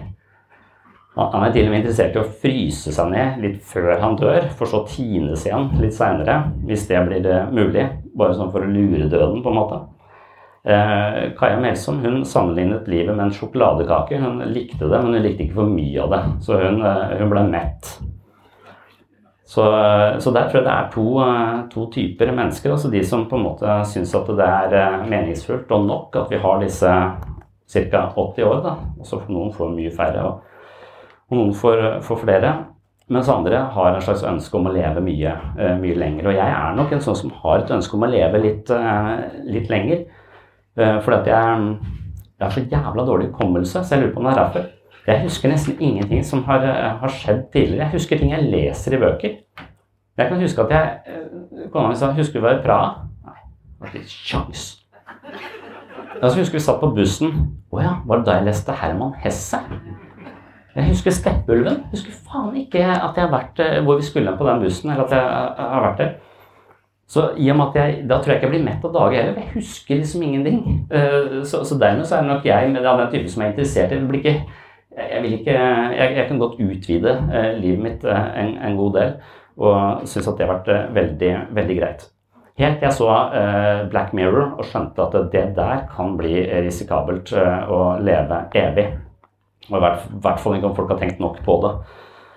[1.13, 4.47] Han er til og med interessert i å fryse seg ned litt før han dør,
[4.57, 7.85] for så tines igjen litt seinere, hvis det blir det mulig.
[8.17, 9.83] Bare sånn for å lure døden, på en måte.
[10.63, 14.17] Eh, Kaja Melsom hun sammenlignet livet med en sjokoladekake.
[14.23, 16.23] Hun likte det, men hun likte ikke for mye av det.
[16.47, 17.97] Så hun, eh, hun ble mett.
[19.53, 19.63] Så,
[20.19, 22.71] så der tror jeg det er to, eh, to typer mennesker.
[22.73, 26.33] Altså de som på en måte syns at det er eh, meningsfullt og nok at
[26.33, 26.93] vi har disse
[27.73, 28.01] ca.
[28.15, 28.63] 80 år.
[28.65, 30.79] da, og så noen får mye færre, og,
[31.29, 32.55] og noen får, får flere.
[33.13, 36.31] Mens andre har en slags ønske om å leve mye, eh, mye lenger.
[36.31, 38.73] Og jeg er nok en sånn som har et ønske om å leve litt,
[39.45, 40.07] litt lenger.
[40.73, 41.65] Fordi at jeg,
[42.39, 44.71] jeg har så jævla dårlig hukommelse, så jeg lurer på om det er derfor.
[45.07, 46.63] Jeg husker nesten ingenting som har,
[46.99, 47.83] har, skjedd tidligere.
[47.83, 49.33] Jeg husker ting jeg leser i bøker.
[50.17, 53.79] Jeg kan huske at jeg Kona mi sa 'Husker du hva i Praha?' Nei, det
[53.79, 54.79] var ikke kjangs.
[56.21, 57.31] Jeg husker vi satt på bussen.
[57.73, 59.59] Å ja, var det da jeg leste Herman Hesse?
[60.75, 61.83] Jeg husker Steppulven.
[61.91, 65.11] Husker faen ikke at jeg har vært hvor vi skulle på den bussen, eller at
[65.11, 65.21] jeg
[65.57, 66.13] har vært der.
[67.07, 69.21] Så i og med at jeg, Da tror jeg ikke jeg blir mett av dager
[69.21, 69.41] heller.
[69.41, 70.87] Jeg husker liksom ingenting.
[71.43, 73.95] Så, så dermed så er det nok jeg med den typen som er interessert i
[73.95, 74.41] det.
[74.97, 79.13] Jeg, ikke, jeg, jeg kan godt utvide eh, livet mitt eh, en, en, god del,
[79.57, 82.05] og syns at det har vært eh, veldig, veldig greit.
[82.61, 87.33] Helt til jeg så eh, Black Mirror og skjønte at det der kan bli risikabelt
[87.33, 88.91] eh, å leve evig.
[89.71, 91.73] Og i hvert, hvert fall ikke om folk har tenkt nok på det.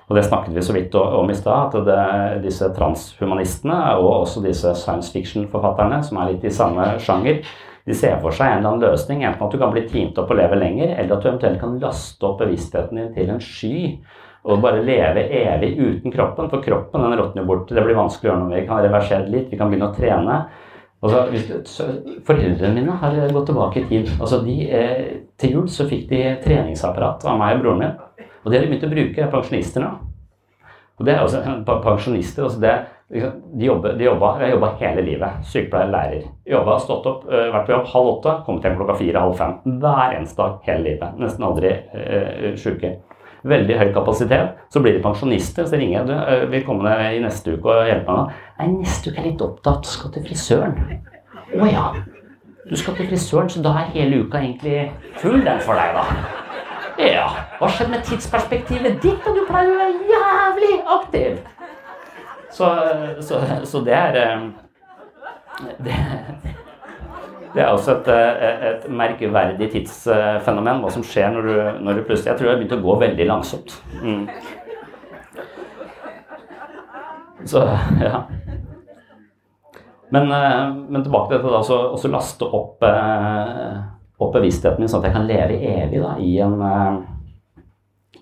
[0.07, 4.43] Og det snakket vi så vidt om i stad, at det, disse transhumanistene og også
[4.45, 7.41] disse science fiction-forfatterne, som er litt i samme sjanger,
[7.87, 10.31] de ser for seg en eller annen løsning, enten at du kan bli teamet opp
[10.35, 13.77] og leve lenger, eller at du eventuelt kan laste opp bevisstheten din til en sky
[14.47, 16.51] og bare leve evig uten kroppen.
[16.51, 17.71] For kroppen den råtner bort.
[17.71, 18.61] Det blir vanskelig å gjøre noe med.
[18.61, 20.37] Vi kan reversere det litt, vi kan begynne å trene.
[21.03, 21.79] Altså, hvis,
[22.27, 24.13] foreldrene mine har gått tilbake i tid.
[24.21, 25.07] Altså, de, eh,
[25.39, 28.29] til jul så fikk de treningsapparat av meg og broren min.
[28.45, 29.91] Og det har de begynt å bruke, pensjonister nå.
[30.97, 32.47] Og det er også pensjonister.
[32.47, 32.77] altså det
[33.09, 35.43] de jobber, de jobba, jeg jobba hele livet.
[35.47, 36.23] Sykepleier, lærer.
[36.51, 39.53] Jobba, stått opp, øh, vært på jobb halv åtte, kommet hjem klokka fire, halv fem.
[39.83, 41.21] Hver eneste dag hele livet.
[41.23, 42.97] Nesten aldri øh, sjuke.
[43.47, 44.57] Veldig høy kapasitet.
[44.75, 46.09] Så blir de pensjonister, så ringer jeg.
[46.09, 48.43] Du, øh, vil komme deg i neste uke og hjelpe meg?
[48.59, 49.87] Nei, neste uke er jeg litt opptatt.
[49.87, 50.75] Skal til frisøren.
[51.55, 51.87] Å ja.
[52.67, 54.89] Du skal til frisøren, så da er hele uka egentlig
[55.23, 56.35] full den for deg, da.
[56.99, 57.29] Ja.
[57.61, 59.23] Hva skjedde med tidsperspektivet ditt?
[59.23, 61.45] Du pleier å være jævlig aktiv.
[62.57, 62.77] Så,
[63.21, 64.45] så, så det er eh,
[65.79, 65.97] det,
[67.55, 72.07] det, er også et, eh, et merkverdig tidsfenomen, hva som skjer når du, når du
[72.07, 73.77] plutselig Jeg tror har begynt å gå veldig langsomt.
[74.01, 74.25] Mm.
[77.45, 77.61] Så,
[78.07, 78.25] ja.
[80.17, 82.81] Men, eh, men, tilbake til dette, da, også laste opp,
[84.17, 86.57] opp, bevisstheten min, sånn at jeg kan leve evig da, i en,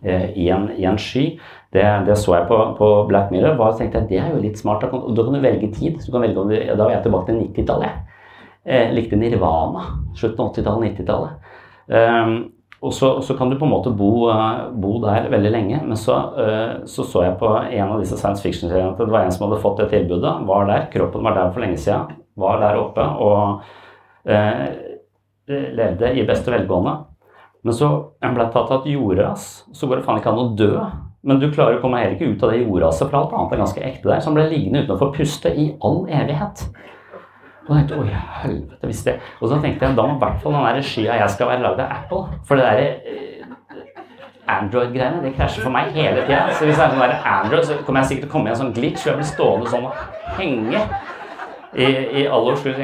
[0.02, 1.28] i en, i en sky.
[1.74, 3.58] Det, det, så jeg på, på Black Mirror.
[3.58, 4.84] og tenkte jeg, Det er jo litt smart.
[4.84, 5.98] Da kan, da kan du velge tid.
[5.98, 8.02] Du velge, da var jeg tilbake til 90-tallet.
[8.64, 9.82] Eh, likte Nirvana.
[10.14, 11.48] Slutten av 80-tallet, 90-tallet.
[11.84, 12.36] Um,
[12.84, 15.80] og så, så, kan du på en måte bo, uh, bo der veldig lenge.
[15.82, 19.26] Men så, uh, så, så jeg på en av disse science fiction-seriene at det var
[19.26, 20.34] en som hadde fått det tilbudet.
[20.46, 20.86] Var der.
[20.92, 22.20] Kroppen var der for lenge siden.
[22.38, 23.66] Var der oppe og
[24.30, 24.62] uh,
[25.50, 27.00] levde i beste velgående.
[27.66, 27.90] Men så
[28.22, 29.64] ble tatt av et jordras.
[29.74, 30.72] Så går det faen ikke an å dø
[31.24, 33.62] men du klarer å komme heller ikke ut av det jordraset, for alt annet er
[33.62, 34.24] ganske ekte der.
[34.26, 36.66] Han ble liggende uten å få puste i all evighet.
[37.64, 39.14] Og da tenkte, jeg, oi, helvete, hvis det...
[39.40, 41.64] Og så tenkte jeg da må i hvert fall den der skya jeg skal være
[41.64, 42.40] lagd av Apple.
[42.44, 43.24] For det derre eh,
[44.52, 46.42] Android-greiene det krasjer for meg hele tida.
[46.52, 48.52] Så hvis det er sånn der Android, så kommer jeg sikkert til å komme i
[48.52, 50.82] en sånn glitch, hvor jeg blir stående sånn og henge
[51.72, 51.88] i,
[52.20, 52.74] i alle Oslo.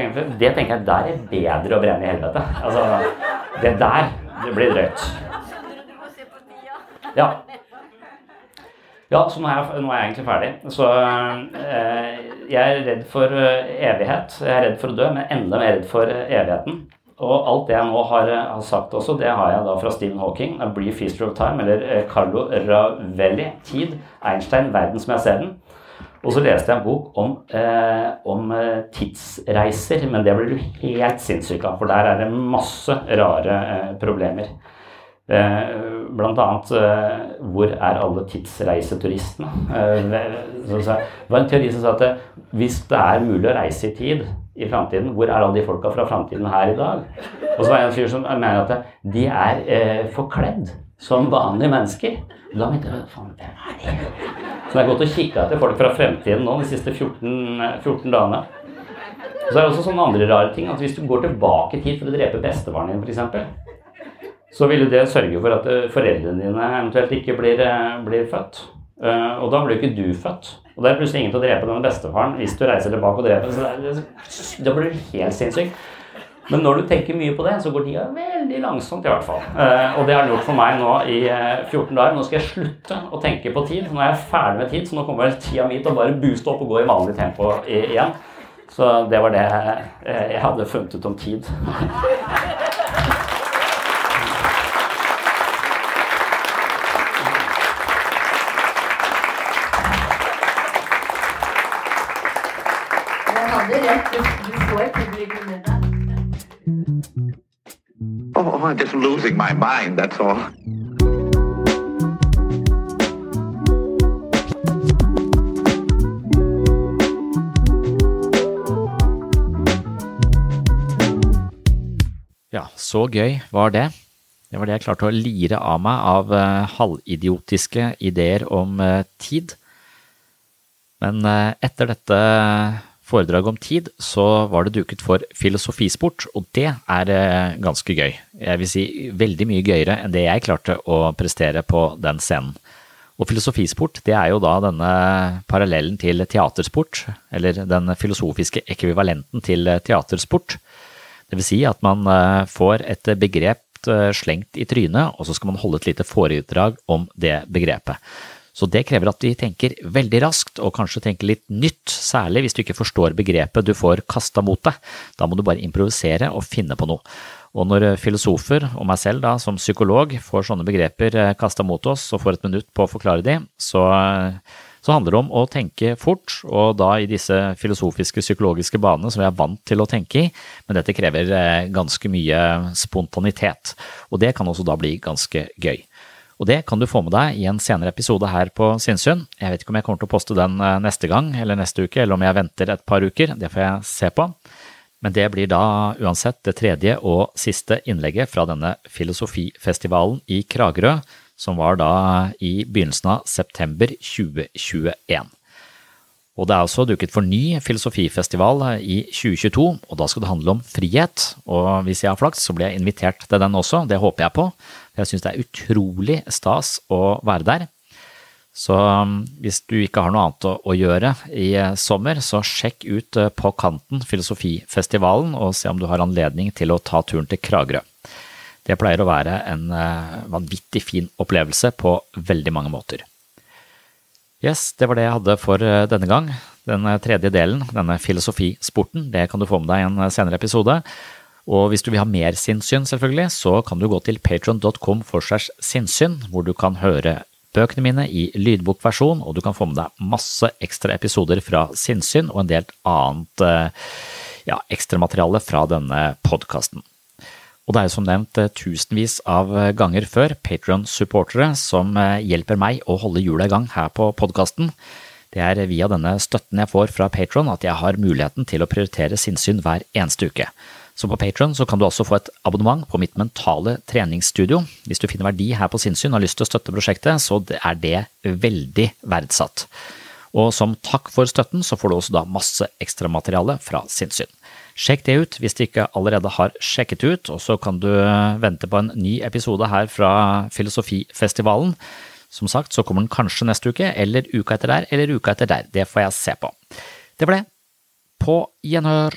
[0.41, 2.47] Det tenker jeg der er bedre å brenne i helvete.
[2.65, 2.87] Altså,
[3.61, 4.09] det der
[4.47, 5.09] det blir drøyt.
[7.19, 7.35] Ja.
[9.11, 10.51] Ja, så nå er, jeg, nå er jeg egentlig ferdig.
[10.71, 14.37] Så eh, jeg er redd for uh, evighet.
[14.39, 16.85] Jeg er redd for å dø, men enda mer redd for uh, evigheten.
[17.21, 19.93] Og alt det jeg nå har, uh, har, sagt også, det har jeg da fra
[19.97, 25.27] Stephen Hawking, A Brief History of Time, eller Carlo Ravelli, Tid, Einstein, Verden som jeg
[25.27, 25.53] ser den.
[26.23, 27.31] Og så leste jeg en bok om,
[28.29, 28.51] om
[28.93, 33.57] tidsreiser, men det blir du helt sinnssyk av, for der er det masse rare
[34.03, 34.51] problemer.
[35.31, 35.67] Eh,
[36.19, 37.19] blant annet eh,
[37.55, 39.51] hvor er alle tidsreiseturistene?
[39.71, 40.97] Eh, det
[41.31, 44.25] var en teori som sa at hvis det er mulig å reise i tid
[44.59, 47.07] i framtiden, hvor er alle de folka fra framtiden her i dag?
[47.55, 52.19] Og så var det en fyr som mener at de er forkledd som vanlige mennesker.
[52.51, 54.19] Da mente jeg faen, hvem er de?
[54.67, 58.11] Så det er godt å kikke etter folk fra fremtiden nå de siste 14, 14
[58.11, 58.43] dagene.
[59.47, 60.67] Så er det også sånne andre rare ting.
[60.71, 63.70] at Hvis du går tilbake i tid for å drepe bestefaren din, f.eks
[64.53, 68.65] så ville det sørge for at eh, foreldrene dine eventuelt ikke blir, eh, blir født.
[69.01, 70.51] Uh, og da blir ikke du født.
[70.77, 73.25] Og det er plutselig ingen til å drepe denne bestefaren hvis du reiser tilbake og
[73.25, 73.55] dreper.
[73.55, 75.71] Så det, da blir du helt sinnssyk.
[76.51, 79.41] Men når du tenker mye på det, så går tida veldig langsomt, i hvert fall.
[79.55, 82.17] Uh, og det har den gjort for meg nå i eh, 14 dager.
[82.17, 83.87] Nå skal jeg slutte å tenke på tid.
[83.89, 86.53] Nå er jeg ferdig med tid, så nå kommer tida mi til å bare booste
[86.53, 88.13] opp og gå i vanlig tempo igjen.
[88.71, 91.49] Så det var det jeg hadde funnet ut om tid.
[108.71, 110.39] I'm just losing my mind, that's all.
[122.55, 123.89] Ja, så gøy var det.
[124.47, 129.03] Det var det jeg klarte å lire av meg av eh, halvidiotiske ideer om eh,
[129.19, 129.57] tid.
[131.03, 132.23] Men eh, etter dette
[133.11, 138.15] foredraget om tid, så var det duket for filosofisport, og det er eh, ganske gøy.
[138.41, 142.55] Jeg vil si veldig mye gøyere enn det jeg klarte å prestere på den scenen.
[143.21, 144.91] Og filosofisport, det er jo da denne
[145.51, 147.03] parallellen til teatersport,
[147.37, 150.57] eller den filosofiske ekvivalenten til teatersport.
[151.29, 155.37] Det vil si at man eh, får et begrep eh, slengt i trynet, og så
[155.37, 158.01] skal man holde et lite foredrag om det begrepet.
[158.57, 162.57] Så det krever at vi tenker veldig raskt, og kanskje tenker litt nytt, særlig hvis
[162.57, 164.79] du ikke forstår begrepet du får kasta mot deg.
[165.19, 167.05] Da må du bare improvisere og finne på noe.
[167.59, 172.13] Og når filosofer, og meg selv da, som psykolog, får sånne begreper kasta mot oss
[172.15, 173.83] og får et minutt på å forklare de, så,
[174.79, 179.25] så handler det om å tenke fort, og da i disse filosofiske, psykologiske banene som
[179.25, 180.31] vi er vant til å tenke i,
[180.69, 182.41] men dette krever eh, ganske mye
[182.79, 183.75] spontanitet.
[184.15, 185.83] Og det kan også da bli ganske gøy.
[186.41, 189.27] Og det kan du få med deg i en senere episode her på Sinnsyn.
[189.37, 191.85] Jeg vet ikke om jeg kommer til å poste den eh, neste gang eller neste
[191.85, 193.35] uke, eller om jeg venter et par uker.
[193.37, 194.31] Det får jeg se på.
[195.05, 195.63] Men det blir da
[196.01, 200.99] uansett det tredje og siste innlegget fra denne filosofifestivalen i Kragerø,
[201.41, 201.93] som var da
[202.41, 205.29] i begynnelsen av september 2021.
[206.41, 210.55] Og det er også duket for ny filosofifestival i 2022, og da skal det handle
[210.55, 211.25] om frihet.
[211.45, 214.37] Og hvis jeg har flaks, så blir jeg invitert til den også, det håper jeg
[214.39, 214.47] på.
[215.01, 217.69] Jeg syns det er utrolig stas å være der.
[218.61, 218.75] Så
[219.41, 223.53] hvis du ikke har noe annet å, å gjøre i sommer, så sjekk ut På
[223.55, 227.85] kanten filosofifestivalen og se om du har anledning til å ta turen til Kragerø.
[228.67, 229.71] Det pleier å være en
[230.31, 233.07] vanvittig fin opplevelse på veldig mange måter.
[234.45, 236.29] Yes, det var det jeg hadde for denne gang.
[236.69, 240.77] Den tredje delen, denne filosofisporten, det kan du få med deg i en senere episode.
[241.51, 245.25] Og hvis du vil ha mer sinnssyn, selvfølgelig, så kan du gå til patron.com for
[245.25, 247.25] segs sinnssyn, hvor du kan høre
[247.57, 252.31] bøkene mine i lydbokversjon, og du kan få med deg masse ekstra episoder fra sinnssyn
[252.31, 253.45] og en del annet
[254.47, 256.85] ja, ekstramateriale fra denne podkasten.
[257.67, 262.97] Og det er jo som nevnt tusenvis av ganger før Patron-supportere som hjelper meg å
[263.03, 264.73] holde hjula i gang her på podkasten.
[265.31, 268.71] Det er via denne støtten jeg får fra Patron at jeg har muligheten til å
[268.71, 270.49] prioritere sinnssyn hver eneste uke.
[271.01, 274.59] Så på Patron kan du også få et abonnement på mitt mentale treningsstudio.
[274.85, 277.39] Hvis du finner verdi her på sinnssyn og har lyst til å støtte prosjektet, så
[277.57, 279.65] er det veldig verdsatt.
[280.37, 284.29] Og som takk for støtten, så får du også da masse ekstramateriale fra sinnssyn.
[284.77, 287.89] Sjekk det ut hvis du ikke allerede har sjekket ut, og så kan du
[288.45, 290.13] vente på en ny episode her fra
[290.53, 291.73] Filosofifestivalen.
[292.31, 295.49] Som sagt så kommer den kanskje neste uke, eller uka etter der, eller uka etter
[295.49, 295.73] der.
[295.73, 296.53] Det får jeg se på.
[297.17, 297.43] Det det.
[298.21, 299.17] På gjenhør.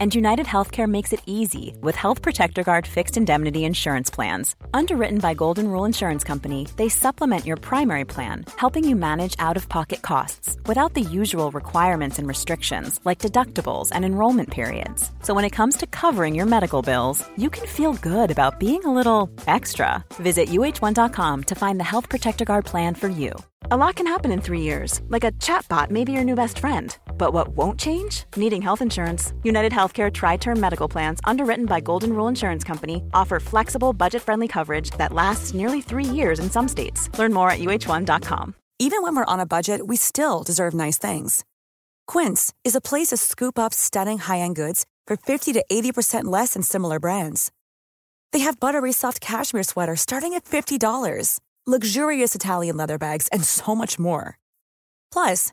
[0.00, 4.56] And United Healthcare makes it easy with Health Protector Guard fixed indemnity insurance plans.
[4.72, 9.56] Underwritten by Golden Rule Insurance Company, they supplement your primary plan, helping you manage out
[9.56, 15.12] of pocket costs without the usual requirements and restrictions like deductibles and enrollment periods.
[15.22, 18.84] So when it comes to covering your medical bills, you can feel good about being
[18.84, 20.04] a little extra.
[20.14, 23.32] Visit uh1.com to find the Health Protector Guard plan for you.
[23.70, 26.58] A lot can happen in three years, like a chatbot may be your new best
[26.58, 26.96] friend.
[27.18, 28.24] But what won't change?
[28.36, 29.32] Needing health insurance.
[29.42, 34.22] United Healthcare Tri Term Medical Plans, underwritten by Golden Rule Insurance Company, offer flexible, budget
[34.22, 37.08] friendly coverage that lasts nearly three years in some states.
[37.18, 38.54] Learn more at uh1.com.
[38.78, 41.44] Even when we're on a budget, we still deserve nice things.
[42.06, 46.24] Quince is a place to scoop up stunning high end goods for 50 to 80%
[46.24, 47.50] less than similar brands.
[48.32, 50.78] They have buttery soft cashmere sweaters starting at $50
[51.66, 54.38] luxurious Italian leather bags, and so much more.
[55.10, 55.52] Plus,